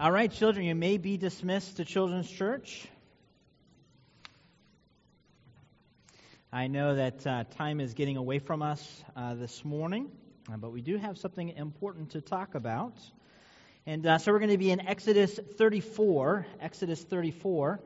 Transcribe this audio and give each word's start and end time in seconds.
All 0.00 0.10
right, 0.10 0.32
children, 0.32 0.64
you 0.64 0.74
may 0.74 0.96
be 0.96 1.18
dismissed 1.18 1.76
to 1.76 1.84
Children's 1.84 2.30
Church. 2.30 2.88
I 6.50 6.68
know 6.68 6.94
that 6.94 7.26
uh, 7.26 7.44
time 7.58 7.80
is 7.80 7.92
getting 7.92 8.16
away 8.16 8.38
from 8.38 8.62
us 8.62 9.04
uh, 9.14 9.34
this 9.34 9.62
morning, 9.62 10.10
uh, 10.50 10.56
but 10.56 10.72
we 10.72 10.80
do 10.80 10.96
have 10.96 11.18
something 11.18 11.50
important 11.50 12.12
to 12.12 12.22
talk 12.22 12.54
about. 12.54 12.94
And 13.84 14.06
uh, 14.06 14.16
so 14.16 14.32
we're 14.32 14.38
going 14.38 14.52
to 14.52 14.56
be 14.56 14.70
in 14.70 14.80
Exodus 14.80 15.38
34. 15.58 16.46
Exodus 16.62 17.02
34. 17.02 17.78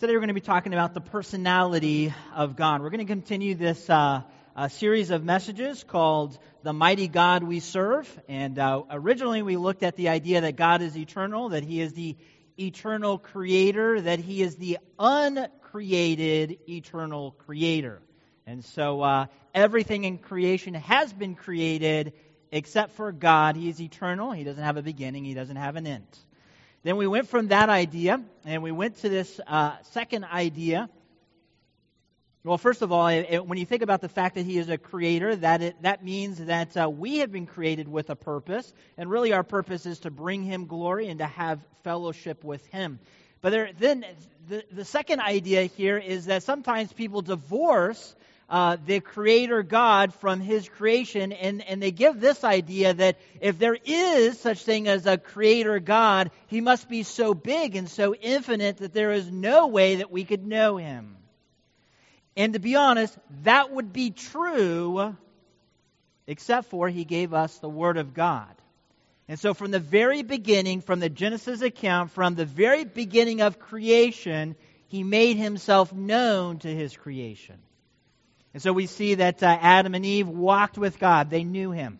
Today 0.00 0.14
we're 0.14 0.18
going 0.18 0.28
to 0.28 0.34
be 0.34 0.40
talking 0.40 0.72
about 0.72 0.94
the 0.94 1.00
personality 1.00 2.12
of 2.34 2.56
God. 2.56 2.82
We're 2.82 2.90
going 2.90 3.06
to 3.06 3.12
continue 3.12 3.54
this 3.54 3.88
uh, 3.88 4.22
a 4.62 4.68
series 4.68 5.08
of 5.08 5.24
messages 5.24 5.84
called 5.84 6.38
The 6.62 6.74
Mighty 6.74 7.08
God 7.08 7.42
We 7.42 7.60
Serve. 7.60 8.06
And 8.28 8.58
uh, 8.58 8.82
originally 8.90 9.40
we 9.40 9.56
looked 9.56 9.82
at 9.82 9.96
the 9.96 10.10
idea 10.10 10.42
that 10.42 10.56
God 10.56 10.82
is 10.82 10.98
eternal, 10.98 11.48
that 11.48 11.64
He 11.64 11.80
is 11.80 11.94
the 11.94 12.14
eternal 12.58 13.16
creator, 13.16 13.98
that 14.02 14.18
He 14.18 14.42
is 14.42 14.56
the 14.56 14.76
uncreated 14.98 16.58
eternal 16.68 17.30
creator. 17.30 18.02
And 18.46 18.62
so 18.62 19.00
uh, 19.00 19.26
everything 19.54 20.04
in 20.04 20.18
creation 20.18 20.74
has 20.74 21.10
been 21.10 21.36
created 21.36 22.12
except 22.52 22.96
for 22.96 23.12
God. 23.12 23.56
He 23.56 23.70
is 23.70 23.80
eternal, 23.80 24.30
He 24.30 24.44
doesn't 24.44 24.62
have 24.62 24.76
a 24.76 24.82
beginning, 24.82 25.24
He 25.24 25.32
doesn't 25.32 25.56
have 25.56 25.76
an 25.76 25.86
end. 25.86 26.18
Then 26.82 26.98
we 26.98 27.06
went 27.06 27.28
from 27.28 27.48
that 27.48 27.70
idea 27.70 28.22
and 28.44 28.62
we 28.62 28.72
went 28.72 28.96
to 28.96 29.08
this 29.08 29.40
uh, 29.46 29.76
second 29.92 30.24
idea 30.24 30.90
well, 32.42 32.56
first 32.56 32.80
of 32.80 32.90
all, 32.90 33.08
it, 33.08 33.46
when 33.46 33.58
you 33.58 33.66
think 33.66 33.82
about 33.82 34.00
the 34.00 34.08
fact 34.08 34.36
that 34.36 34.46
he 34.46 34.56
is 34.56 34.70
a 34.70 34.78
creator, 34.78 35.36
that, 35.36 35.60
it, 35.60 35.82
that 35.82 36.02
means 36.02 36.38
that 36.46 36.74
uh, 36.74 36.88
we 36.88 37.18
have 37.18 37.30
been 37.30 37.46
created 37.46 37.86
with 37.86 38.08
a 38.08 38.16
purpose, 38.16 38.72
and 38.96 39.10
really 39.10 39.34
our 39.34 39.42
purpose 39.42 39.84
is 39.84 40.00
to 40.00 40.10
bring 40.10 40.42
him 40.42 40.66
glory 40.66 41.08
and 41.08 41.18
to 41.18 41.26
have 41.26 41.60
fellowship 41.84 42.42
with 42.42 42.64
him. 42.68 42.98
But 43.42 43.50
there, 43.50 43.70
then 43.78 44.06
the, 44.48 44.64
the 44.72 44.86
second 44.86 45.20
idea 45.20 45.64
here 45.64 45.98
is 45.98 46.26
that 46.26 46.42
sometimes 46.42 46.90
people 46.94 47.20
divorce 47.20 48.14
uh, 48.48 48.78
the 48.86 49.00
creator 49.00 49.62
God 49.62 50.14
from 50.14 50.40
his 50.40 50.66
creation, 50.66 51.32
and, 51.32 51.62
and 51.62 51.82
they 51.82 51.90
give 51.92 52.20
this 52.20 52.42
idea 52.42 52.94
that 52.94 53.18
if 53.42 53.58
there 53.58 53.76
is 53.84 54.40
such 54.40 54.62
thing 54.64 54.88
as 54.88 55.06
a 55.06 55.18
creator 55.18 55.78
God, 55.78 56.30
he 56.46 56.62
must 56.62 56.88
be 56.88 57.02
so 57.02 57.34
big 57.34 57.76
and 57.76 57.88
so 57.88 58.14
infinite 58.14 58.78
that 58.78 58.94
there 58.94 59.12
is 59.12 59.30
no 59.30 59.66
way 59.66 59.96
that 59.96 60.10
we 60.10 60.24
could 60.24 60.44
know 60.44 60.78
him. 60.78 61.19
And 62.36 62.52
to 62.54 62.58
be 62.58 62.76
honest, 62.76 63.16
that 63.42 63.72
would 63.72 63.92
be 63.92 64.10
true 64.10 65.14
except 66.26 66.70
for 66.70 66.88
he 66.88 67.04
gave 67.04 67.34
us 67.34 67.58
the 67.58 67.68
Word 67.68 67.96
of 67.96 68.14
God. 68.14 68.54
And 69.28 69.38
so, 69.38 69.52
from 69.52 69.70
the 69.70 69.80
very 69.80 70.22
beginning, 70.22 70.80
from 70.80 71.00
the 71.00 71.08
Genesis 71.08 71.60
account, 71.60 72.12
from 72.12 72.34
the 72.34 72.44
very 72.44 72.84
beginning 72.84 73.42
of 73.42 73.58
creation, 73.58 74.56
he 74.88 75.02
made 75.02 75.36
himself 75.36 75.92
known 75.92 76.58
to 76.60 76.68
his 76.68 76.96
creation. 76.96 77.56
And 78.54 78.62
so, 78.62 78.72
we 78.72 78.86
see 78.86 79.14
that 79.14 79.42
uh, 79.42 79.58
Adam 79.60 79.94
and 79.94 80.06
Eve 80.06 80.28
walked 80.28 80.78
with 80.78 80.98
God, 80.98 81.30
they 81.30 81.44
knew 81.44 81.72
him. 81.72 81.98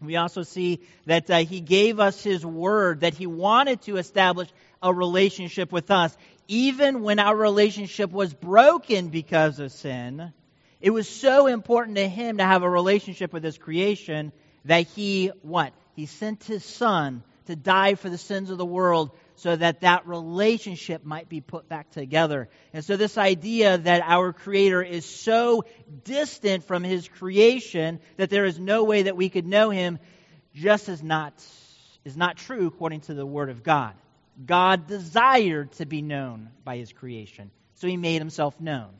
We 0.00 0.16
also 0.16 0.42
see 0.42 0.80
that 1.06 1.30
uh, 1.30 1.38
he 1.38 1.60
gave 1.60 1.98
us 1.98 2.22
his 2.22 2.44
word, 2.44 3.00
that 3.00 3.14
he 3.14 3.26
wanted 3.26 3.82
to 3.82 3.96
establish 3.96 4.48
a 4.82 4.92
relationship 4.92 5.72
with 5.72 5.90
us 5.90 6.14
even 6.48 7.02
when 7.02 7.18
our 7.18 7.36
relationship 7.36 8.10
was 8.10 8.32
broken 8.32 9.08
because 9.08 9.58
of 9.58 9.72
sin, 9.72 10.32
it 10.80 10.90
was 10.90 11.08
so 11.08 11.46
important 11.46 11.96
to 11.96 12.08
him 12.08 12.38
to 12.38 12.44
have 12.44 12.62
a 12.62 12.70
relationship 12.70 13.32
with 13.32 13.42
his 13.42 13.58
creation 13.58 14.32
that 14.64 14.86
he 14.86 15.28
what? 15.42 15.72
He 15.94 16.06
sent 16.06 16.44
his 16.44 16.64
son 16.64 17.22
to 17.46 17.56
die 17.56 17.94
for 17.94 18.10
the 18.10 18.18
sins 18.18 18.50
of 18.50 18.58
the 18.58 18.66
world 18.66 19.10
so 19.36 19.54
that 19.54 19.80
that 19.80 20.06
relationship 20.06 21.04
might 21.04 21.28
be 21.28 21.40
put 21.40 21.68
back 21.68 21.90
together. 21.90 22.48
And 22.72 22.84
so 22.84 22.96
this 22.96 23.18
idea 23.18 23.78
that 23.78 24.02
our 24.02 24.32
creator 24.32 24.82
is 24.82 25.04
so 25.04 25.64
distant 26.04 26.64
from 26.64 26.82
his 26.82 27.08
creation 27.08 28.00
that 28.16 28.30
there 28.30 28.44
is 28.44 28.58
no 28.58 28.84
way 28.84 29.02
that 29.02 29.16
we 29.16 29.28
could 29.28 29.46
know 29.46 29.70
him 29.70 29.98
just 30.54 30.88
is 30.88 31.02
not 31.02 31.34
is 32.04 32.16
not 32.16 32.36
true 32.36 32.68
according 32.68 33.00
to 33.00 33.14
the 33.14 33.26
word 33.26 33.50
of 33.50 33.62
God. 33.62 33.94
God 34.44 34.86
desired 34.86 35.72
to 35.72 35.86
be 35.86 36.02
known 36.02 36.50
by 36.64 36.76
his 36.76 36.92
creation, 36.92 37.50
so 37.74 37.86
he 37.86 37.96
made 37.96 38.18
himself 38.18 38.60
known. 38.60 38.90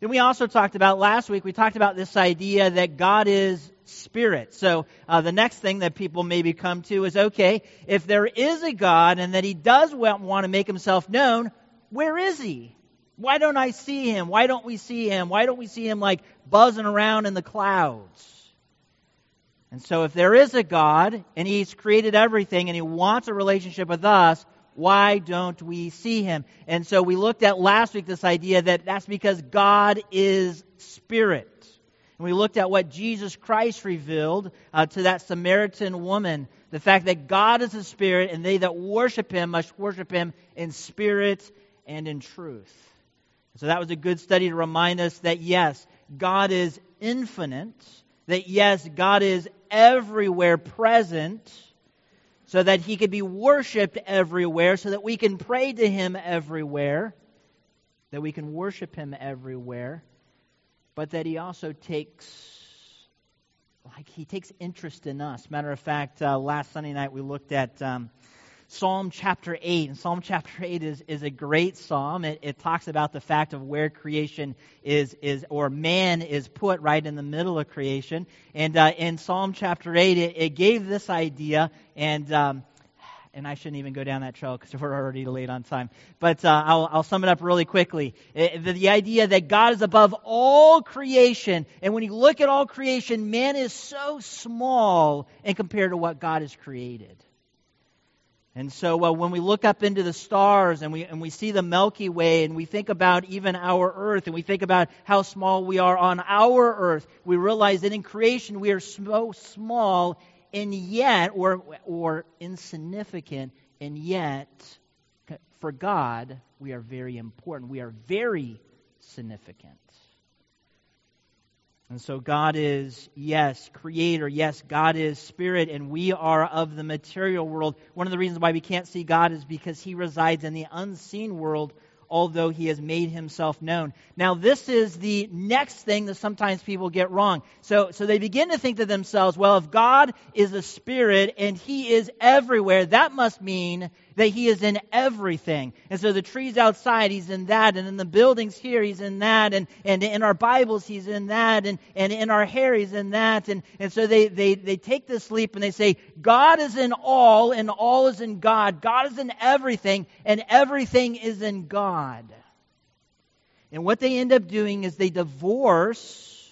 Then 0.00 0.10
we 0.10 0.18
also 0.18 0.46
talked 0.46 0.74
about 0.74 0.98
last 0.98 1.30
week, 1.30 1.44
we 1.44 1.52
talked 1.52 1.76
about 1.76 1.96
this 1.96 2.16
idea 2.16 2.70
that 2.70 2.96
God 2.96 3.28
is 3.28 3.72
spirit. 3.84 4.54
So 4.54 4.86
uh, 5.08 5.20
the 5.20 5.32
next 5.32 5.58
thing 5.58 5.80
that 5.80 5.94
people 5.94 6.22
maybe 6.22 6.52
come 6.52 6.82
to 6.82 7.04
is 7.04 7.16
okay, 7.16 7.62
if 7.86 8.06
there 8.06 8.26
is 8.26 8.62
a 8.62 8.72
God 8.72 9.18
and 9.18 9.34
that 9.34 9.44
he 9.44 9.54
does 9.54 9.94
want 9.94 10.44
to 10.44 10.48
make 10.48 10.66
himself 10.66 11.08
known, 11.08 11.52
where 11.90 12.18
is 12.18 12.40
he? 12.40 12.76
Why 13.16 13.38
don't 13.38 13.56
I 13.56 13.70
see 13.70 14.10
him? 14.10 14.28
Why 14.28 14.46
don't 14.46 14.64
we 14.64 14.76
see 14.76 15.08
him? 15.08 15.28
Why 15.28 15.46
don't 15.46 15.58
we 15.58 15.68
see 15.68 15.88
him 15.88 16.00
like 16.00 16.20
buzzing 16.48 16.86
around 16.86 17.26
in 17.26 17.34
the 17.34 17.42
clouds? 17.42 18.30
And 19.70 19.82
so 19.82 20.04
if 20.04 20.12
there 20.12 20.34
is 20.34 20.54
a 20.54 20.62
God 20.62 21.24
and 21.36 21.48
he's 21.48 21.74
created 21.74 22.14
everything 22.14 22.68
and 22.68 22.76
he 22.76 22.82
wants 22.82 23.28
a 23.28 23.34
relationship 23.34 23.88
with 23.88 24.04
us, 24.04 24.44
why 24.74 25.18
don't 25.18 25.60
we 25.62 25.90
see 25.90 26.22
him? 26.22 26.44
And 26.66 26.86
so 26.86 27.02
we 27.02 27.16
looked 27.16 27.42
at 27.42 27.58
last 27.58 27.94
week 27.94 28.06
this 28.06 28.24
idea 28.24 28.62
that 28.62 28.84
that's 28.84 29.06
because 29.06 29.40
God 29.42 30.00
is 30.10 30.64
spirit. 30.78 31.50
And 32.18 32.24
we 32.24 32.32
looked 32.32 32.56
at 32.56 32.70
what 32.70 32.90
Jesus 32.90 33.36
Christ 33.36 33.84
revealed 33.84 34.50
uh, 34.72 34.86
to 34.86 35.02
that 35.02 35.22
Samaritan 35.22 36.02
woman 36.02 36.48
the 36.74 36.80
fact 36.80 37.04
that 37.04 37.28
God 37.28 37.62
is 37.62 37.72
a 37.74 37.84
spirit, 37.84 38.32
and 38.32 38.44
they 38.44 38.56
that 38.56 38.74
worship 38.74 39.30
him 39.30 39.50
must 39.50 39.78
worship 39.78 40.10
him 40.10 40.32
in 40.56 40.72
spirit 40.72 41.48
and 41.86 42.08
in 42.08 42.18
truth. 42.18 42.74
So 43.58 43.66
that 43.66 43.78
was 43.78 43.90
a 43.90 43.96
good 43.96 44.18
study 44.18 44.48
to 44.48 44.56
remind 44.56 45.00
us 45.00 45.16
that 45.20 45.38
yes, 45.38 45.86
God 46.18 46.50
is 46.50 46.80
infinite, 46.98 47.80
that 48.26 48.48
yes, 48.48 48.88
God 48.88 49.22
is 49.22 49.48
everywhere 49.70 50.58
present, 50.58 51.48
so 52.46 52.62
that 52.62 52.80
he 52.80 52.96
could 52.96 53.10
be 53.10 53.22
worshiped 53.22 53.98
everywhere, 54.06 54.76
so 54.76 54.90
that 54.90 55.02
we 55.02 55.16
can 55.16 55.38
pray 55.38 55.72
to 55.72 55.90
him 55.90 56.16
everywhere, 56.16 57.14
that 58.10 58.20
we 58.20 58.32
can 58.32 58.52
worship 58.52 58.94
him 58.94 59.14
everywhere, 59.18 60.04
but 60.94 61.10
that 61.10 61.26
he 61.26 61.38
also 61.38 61.72
takes 61.72 62.60
like 63.96 64.08
he 64.08 64.24
takes 64.24 64.50
interest 64.58 65.06
in 65.06 65.20
us. 65.20 65.50
Matter 65.50 65.70
of 65.70 65.78
fact, 65.78 66.22
uh, 66.22 66.38
last 66.38 66.72
Sunday 66.72 66.92
night 66.92 67.12
we 67.12 67.20
looked 67.20 67.52
at 67.52 67.80
um, 67.82 68.10
Psalm 68.68 69.10
chapter 69.10 69.56
8. 69.60 69.88
And 69.90 69.98
Psalm 69.98 70.20
chapter 70.20 70.64
8 70.64 70.82
is, 70.82 71.02
is 71.06 71.22
a 71.22 71.30
great 71.30 71.76
psalm. 71.76 72.24
It, 72.24 72.40
it 72.42 72.58
talks 72.58 72.88
about 72.88 73.12
the 73.12 73.20
fact 73.20 73.52
of 73.52 73.62
where 73.62 73.90
creation 73.90 74.54
is, 74.82 75.14
is, 75.22 75.44
or 75.48 75.70
man 75.70 76.22
is 76.22 76.48
put 76.48 76.80
right 76.80 77.04
in 77.04 77.14
the 77.14 77.22
middle 77.22 77.58
of 77.58 77.68
creation. 77.68 78.26
And 78.54 78.76
uh, 78.76 78.92
in 78.96 79.18
Psalm 79.18 79.52
chapter 79.52 79.94
8, 79.94 80.18
it, 80.18 80.36
it 80.36 80.50
gave 80.50 80.86
this 80.86 81.10
idea, 81.10 81.70
and 81.96 82.32
um, 82.32 82.62
and 83.34 83.48
I 83.48 83.54
shouldn't 83.54 83.76
even 83.76 83.92
go 83.92 84.04
down 84.04 84.20
that 84.20 84.34
trail 84.34 84.56
because 84.56 84.80
we're 84.80 84.94
already 84.94 85.26
late 85.26 85.50
on 85.50 85.64
time. 85.64 85.90
But 86.20 86.44
uh, 86.44 86.62
I'll, 86.64 86.88
I'll, 86.90 87.02
sum 87.02 87.24
it 87.24 87.28
up 87.28 87.42
really 87.42 87.64
quickly. 87.64 88.14
It, 88.32 88.62
the, 88.64 88.72
the, 88.72 88.88
idea 88.90 89.26
that 89.26 89.48
God 89.48 89.72
is 89.72 89.82
above 89.82 90.14
all 90.22 90.82
creation, 90.82 91.66
and 91.82 91.92
when 91.92 92.04
you 92.04 92.14
look 92.14 92.40
at 92.40 92.48
all 92.48 92.64
creation, 92.64 93.30
man 93.30 93.56
is 93.56 93.72
so 93.72 94.20
small 94.20 95.28
in 95.42 95.54
compared 95.56 95.90
to 95.90 95.96
what 95.96 96.20
God 96.20 96.42
has 96.42 96.54
created. 96.54 97.16
And 98.56 98.72
so 98.72 99.04
uh, 99.04 99.10
when 99.10 99.32
we 99.32 99.40
look 99.40 99.64
up 99.64 99.82
into 99.82 100.04
the 100.04 100.12
stars 100.12 100.82
and 100.82 100.92
we, 100.92 101.04
and 101.04 101.20
we 101.20 101.30
see 101.30 101.50
the 101.50 101.62
Milky 101.62 102.08
Way 102.08 102.44
and 102.44 102.54
we 102.54 102.66
think 102.66 102.88
about 102.88 103.24
even 103.24 103.56
our 103.56 103.92
earth 103.96 104.26
and 104.26 104.34
we 104.34 104.42
think 104.42 104.62
about 104.62 104.88
how 105.02 105.22
small 105.22 105.64
we 105.64 105.78
are 105.80 105.98
on 105.98 106.20
our 106.20 106.74
earth, 106.76 107.06
we 107.24 107.36
realize 107.36 107.80
that 107.80 107.92
in 107.92 108.04
creation 108.04 108.60
we 108.60 108.70
are 108.70 108.80
so 108.80 109.32
small 109.32 110.20
and 110.52 110.72
yet, 110.72 111.32
or, 111.34 111.62
or 111.84 112.24
insignificant, 112.38 113.52
and 113.80 113.98
yet 113.98 114.48
for 115.58 115.72
God 115.72 116.40
we 116.60 116.72
are 116.72 116.80
very 116.80 117.16
important. 117.16 117.70
We 117.70 117.80
are 117.80 117.92
very 118.06 118.60
significant. 119.00 119.83
And 121.94 122.02
so 122.02 122.18
God 122.18 122.56
is, 122.56 123.08
yes, 123.14 123.70
creator. 123.72 124.26
Yes, 124.26 124.64
God 124.66 124.96
is 124.96 125.16
spirit, 125.16 125.68
and 125.68 125.90
we 125.90 126.10
are 126.10 126.44
of 126.44 126.74
the 126.74 126.82
material 126.82 127.46
world. 127.46 127.76
One 127.94 128.08
of 128.08 128.10
the 128.10 128.18
reasons 128.18 128.40
why 128.40 128.50
we 128.50 128.60
can't 128.60 128.88
see 128.88 129.04
God 129.04 129.30
is 129.30 129.44
because 129.44 129.80
he 129.80 129.94
resides 129.94 130.42
in 130.42 130.54
the 130.54 130.66
unseen 130.72 131.38
world, 131.38 131.72
although 132.10 132.50
he 132.50 132.66
has 132.66 132.80
made 132.80 133.10
himself 133.10 133.60
known. 133.60 133.92
Now, 134.16 134.34
this 134.34 134.68
is 134.68 134.96
the 134.96 135.28
next 135.32 135.82
thing 135.82 136.06
that 136.06 136.16
sometimes 136.16 136.62
people 136.62 136.90
get 136.90 137.10
wrong. 137.10 137.42
So, 137.62 137.90
so 137.90 138.06
they 138.06 138.18
begin 138.18 138.50
to 138.50 138.58
think 138.58 138.78
to 138.78 138.86
themselves, 138.86 139.36
well, 139.36 139.56
if 139.56 139.70
God 139.70 140.12
is 140.34 140.52
a 140.52 140.62
spirit 140.62 141.34
and 141.38 141.56
he 141.56 141.90
is 141.92 142.10
everywhere, 142.20 142.86
that 142.86 143.12
must 143.12 143.40
mean 143.40 143.90
that 144.16 144.28
He 144.28 144.48
is 144.48 144.62
in 144.62 144.80
everything. 144.92 145.72
And 145.90 146.00
so 146.00 146.12
the 146.12 146.22
trees 146.22 146.56
outside, 146.56 147.10
He's 147.10 147.30
in 147.30 147.46
that, 147.46 147.76
and 147.76 147.86
in 147.86 147.96
the 147.96 148.04
buildings 148.04 148.56
here, 148.56 148.82
He's 148.82 149.00
in 149.00 149.20
that, 149.20 149.54
and, 149.54 149.66
and 149.84 150.02
in 150.02 150.22
our 150.22 150.34
Bibles, 150.34 150.86
He's 150.86 151.08
in 151.08 151.28
that, 151.28 151.66
and, 151.66 151.78
and 151.94 152.12
in 152.12 152.30
our 152.30 152.44
hair, 152.44 152.74
He's 152.74 152.92
in 152.92 153.10
that. 153.10 153.48
And, 153.48 153.62
and 153.78 153.92
so 153.92 154.06
they, 154.06 154.28
they, 154.28 154.54
they 154.54 154.76
take 154.76 155.06
this 155.06 155.30
leap 155.30 155.54
and 155.54 155.62
they 155.62 155.70
say, 155.70 155.96
God 156.20 156.60
is 156.60 156.76
in 156.76 156.92
all, 156.92 157.52
and 157.52 157.70
all 157.70 158.06
is 158.08 158.20
in 158.20 158.40
God. 158.40 158.80
God 158.80 159.12
is 159.12 159.18
in 159.18 159.32
everything, 159.40 160.06
and 160.24 160.44
everything 160.48 161.16
is 161.16 161.42
in 161.42 161.66
God. 161.66 161.93
And 163.72 163.84
what 163.84 163.98
they 163.98 164.18
end 164.18 164.32
up 164.32 164.46
doing 164.46 164.84
is 164.84 164.96
they 164.96 165.10
divorce 165.10 166.48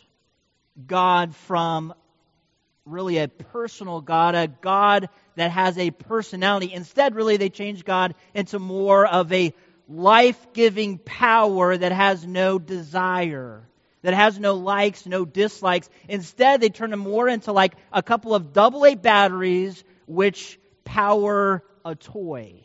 God 0.86 1.36
from 1.36 1.94
really 2.84 3.18
a 3.18 3.28
personal 3.28 4.00
God, 4.00 4.34
a 4.34 4.48
God 4.48 5.08
that 5.36 5.50
has 5.52 5.78
a 5.78 5.90
personality. 5.90 6.72
Instead, 6.72 7.14
really, 7.14 7.36
they 7.36 7.48
change 7.48 7.84
God 7.84 8.14
into 8.34 8.58
more 8.58 9.06
of 9.06 9.32
a 9.32 9.54
life 9.88 10.52
giving 10.52 10.98
power 10.98 11.76
that 11.76 11.92
has 11.92 12.26
no 12.26 12.58
desire, 12.58 13.62
that 14.02 14.14
has 14.14 14.38
no 14.38 14.54
likes, 14.54 15.06
no 15.06 15.24
dislikes. 15.24 15.88
Instead, 16.08 16.60
they 16.60 16.70
turn 16.70 16.92
him 16.92 16.98
more 16.98 17.28
into 17.28 17.52
like 17.52 17.74
a 17.92 18.02
couple 18.02 18.34
of 18.34 18.52
double 18.52 18.84
A 18.84 18.96
batteries 18.96 19.84
which 20.06 20.58
power 20.84 21.62
a 21.84 21.94
toy 21.94 22.61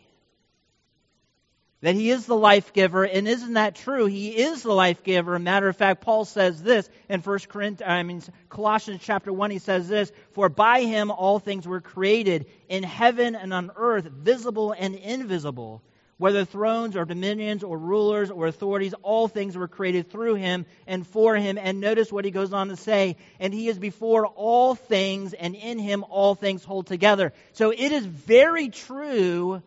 that 1.81 1.95
he 1.95 2.09
is 2.09 2.25
the 2.25 2.35
life 2.35 2.73
giver 2.73 3.03
and 3.03 3.27
isn't 3.27 3.53
that 3.53 3.75
true? 3.75 4.05
He 4.05 4.29
is 4.29 4.63
the 4.63 4.73
life 4.73 5.03
giver. 5.03 5.37
Matter 5.37 5.69
of 5.69 5.77
fact 5.77 6.01
paul 6.01 6.25
says 6.25 6.61
this 6.61 6.89
in 7.09 7.21
first 7.21 7.49
corinthians 7.49 7.89
i 7.89 8.03
mean 8.03 8.21
colossians 8.49 9.01
chapter 9.03 9.31
1 9.31 9.51
he 9.51 9.59
says 9.59 9.87
this 9.87 10.11
for 10.31 10.49
by 10.49 10.81
him 10.81 11.11
all 11.11 11.39
things 11.39 11.67
were 11.67 11.81
created 11.81 12.47
in 12.69 12.83
heaven 12.83 13.35
and 13.35 13.53
on 13.53 13.71
earth 13.75 14.05
visible 14.05 14.73
and 14.77 14.95
invisible 14.95 15.81
whether 16.17 16.45
thrones 16.45 16.95
or 16.95 17.05
dominions 17.05 17.63
or 17.63 17.77
rulers 17.77 18.31
or 18.31 18.47
authorities 18.47 18.93
all 19.03 19.27
things 19.27 19.55
were 19.55 19.67
created 19.67 20.09
through 20.09 20.35
him 20.35 20.65
and 20.87 21.05
for 21.05 21.35
him. 21.35 21.57
And 21.57 21.79
notice 21.79 22.11
what 22.11 22.25
he 22.25 22.31
goes 22.31 22.53
on 22.53 22.69
to 22.69 22.75
say 22.75 23.17
and 23.39 23.53
he 23.53 23.67
is 23.67 23.77
before 23.77 24.25
all 24.25 24.75
things 24.75 25.33
and 25.33 25.55
in 25.55 25.79
him 25.79 26.03
all 26.09 26.35
things 26.35 26.63
hold 26.63 26.87
together. 26.87 27.33
So 27.53 27.71
it 27.71 27.91
is 27.91 28.05
very 28.05 28.69
true 28.69 29.61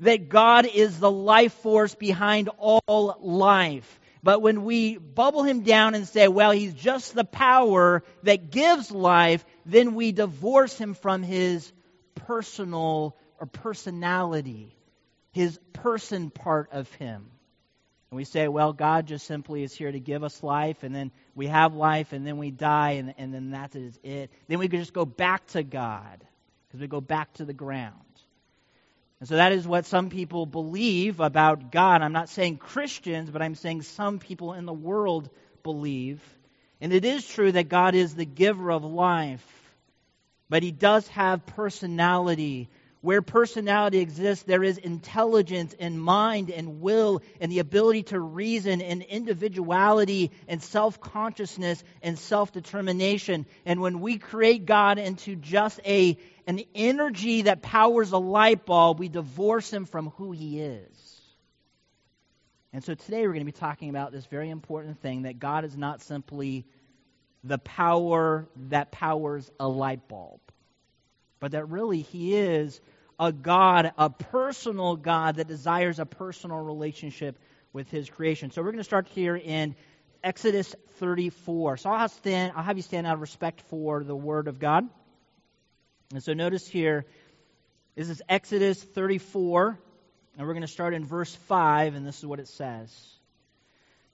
that 0.00 0.28
God 0.28 0.66
is 0.66 0.98
the 0.98 1.10
life 1.10 1.52
force 1.54 1.94
behind 1.94 2.48
all 2.58 3.16
life. 3.20 4.00
But 4.22 4.40
when 4.40 4.64
we 4.64 4.96
bubble 4.96 5.42
him 5.42 5.60
down 5.60 5.94
and 5.94 6.08
say, 6.08 6.28
well, 6.28 6.50
he's 6.50 6.72
just 6.72 7.14
the 7.14 7.24
power 7.24 8.02
that 8.22 8.50
gives 8.50 8.90
life, 8.90 9.44
then 9.66 9.94
we 9.94 10.12
divorce 10.12 10.78
him 10.78 10.94
from 10.94 11.22
his 11.22 11.70
personal 12.14 13.16
or 13.38 13.46
personality, 13.46 14.74
his 15.32 15.58
person 15.74 16.30
part 16.30 16.70
of 16.72 16.90
him. 16.94 17.26
And 18.10 18.16
we 18.16 18.24
say, 18.24 18.48
well, 18.48 18.72
God 18.72 19.06
just 19.06 19.26
simply 19.26 19.62
is 19.62 19.74
here 19.74 19.90
to 19.90 20.00
give 20.00 20.22
us 20.22 20.42
life, 20.42 20.84
and 20.84 20.94
then 20.94 21.10
we 21.34 21.48
have 21.48 21.74
life, 21.74 22.12
and 22.12 22.26
then 22.26 22.38
we 22.38 22.50
die, 22.50 22.92
and, 22.92 23.12
and 23.18 23.34
then 23.34 23.50
that 23.50 23.74
is 23.74 23.98
it. 24.02 24.30
Then 24.48 24.58
we 24.58 24.68
could 24.68 24.80
just 24.80 24.92
go 24.92 25.04
back 25.04 25.46
to 25.48 25.62
God 25.62 26.24
because 26.68 26.80
we 26.80 26.86
go 26.86 27.00
back 27.00 27.32
to 27.34 27.44
the 27.44 27.52
ground. 27.52 28.03
And 29.20 29.28
so 29.28 29.36
that 29.36 29.52
is 29.52 29.66
what 29.66 29.86
some 29.86 30.10
people 30.10 30.44
believe 30.44 31.20
about 31.20 31.70
God. 31.70 32.02
I'm 32.02 32.12
not 32.12 32.28
saying 32.28 32.58
Christians, 32.58 33.30
but 33.30 33.42
I'm 33.42 33.54
saying 33.54 33.82
some 33.82 34.18
people 34.18 34.54
in 34.54 34.66
the 34.66 34.72
world 34.72 35.30
believe. 35.62 36.22
And 36.80 36.92
it 36.92 37.04
is 37.04 37.26
true 37.26 37.52
that 37.52 37.68
God 37.68 37.94
is 37.94 38.14
the 38.14 38.26
giver 38.26 38.70
of 38.70 38.84
life, 38.84 39.46
but 40.48 40.62
He 40.62 40.72
does 40.72 41.06
have 41.08 41.46
personality. 41.46 42.68
Where 43.00 43.20
personality 43.20 43.98
exists, 43.98 44.44
there 44.44 44.64
is 44.64 44.78
intelligence 44.78 45.74
and 45.78 46.00
mind 46.00 46.50
and 46.50 46.80
will 46.80 47.20
and 47.38 47.52
the 47.52 47.58
ability 47.58 48.04
to 48.04 48.18
reason 48.18 48.80
and 48.80 49.02
individuality 49.02 50.30
and 50.48 50.62
self 50.62 51.00
consciousness 51.00 51.84
and 52.02 52.18
self 52.18 52.52
determination. 52.52 53.44
And 53.66 53.82
when 53.82 54.00
we 54.00 54.16
create 54.16 54.64
God 54.64 54.98
into 54.98 55.36
just 55.36 55.80
a 55.84 56.16
and 56.46 56.58
the 56.58 56.68
energy 56.74 57.42
that 57.42 57.62
powers 57.62 58.12
a 58.12 58.18
light 58.18 58.66
bulb, 58.66 58.98
we 58.98 59.08
divorce 59.08 59.72
him 59.72 59.86
from 59.86 60.10
who 60.10 60.32
he 60.32 60.60
is. 60.60 61.20
And 62.72 62.82
so 62.82 62.94
today 62.94 63.22
we're 63.22 63.34
going 63.34 63.40
to 63.40 63.44
be 63.44 63.52
talking 63.52 63.88
about 63.88 64.12
this 64.12 64.26
very 64.26 64.50
important 64.50 65.00
thing 65.00 65.22
that 65.22 65.38
God 65.38 65.64
is 65.64 65.76
not 65.76 66.02
simply 66.02 66.66
the 67.44 67.58
power 67.58 68.48
that 68.68 68.90
powers 68.90 69.50
a 69.60 69.68
light 69.68 70.08
bulb, 70.08 70.40
but 71.40 71.52
that 71.52 71.68
really 71.68 72.02
he 72.02 72.34
is 72.34 72.80
a 73.18 73.32
God, 73.32 73.92
a 73.96 74.10
personal 74.10 74.96
God 74.96 75.36
that 75.36 75.46
desires 75.46 75.98
a 75.98 76.06
personal 76.06 76.58
relationship 76.58 77.38
with 77.72 77.90
his 77.90 78.10
creation. 78.10 78.50
So 78.50 78.60
we're 78.60 78.72
going 78.72 78.78
to 78.78 78.84
start 78.84 79.08
here 79.08 79.36
in 79.36 79.76
Exodus 80.22 80.74
34. 80.98 81.76
So 81.76 81.90
I'll 81.90 81.98
have, 81.98 82.10
stand, 82.12 82.54
I'll 82.56 82.62
have 82.62 82.76
you 82.76 82.82
stand 82.82 83.06
out 83.06 83.14
of 83.14 83.20
respect 83.20 83.60
for 83.62 84.02
the 84.02 84.16
word 84.16 84.48
of 84.48 84.58
God. 84.58 84.88
And 86.12 86.22
so 86.22 86.32
notice 86.32 86.66
here, 86.66 87.06
this 87.94 88.08
is 88.08 88.22
Exodus 88.28 88.82
34, 88.82 89.78
and 90.36 90.46
we're 90.46 90.52
going 90.52 90.62
to 90.62 90.68
start 90.68 90.94
in 90.94 91.04
verse 91.04 91.34
5, 91.34 91.94
and 91.94 92.06
this 92.06 92.18
is 92.18 92.26
what 92.26 92.40
it 92.40 92.48
says. 92.48 93.14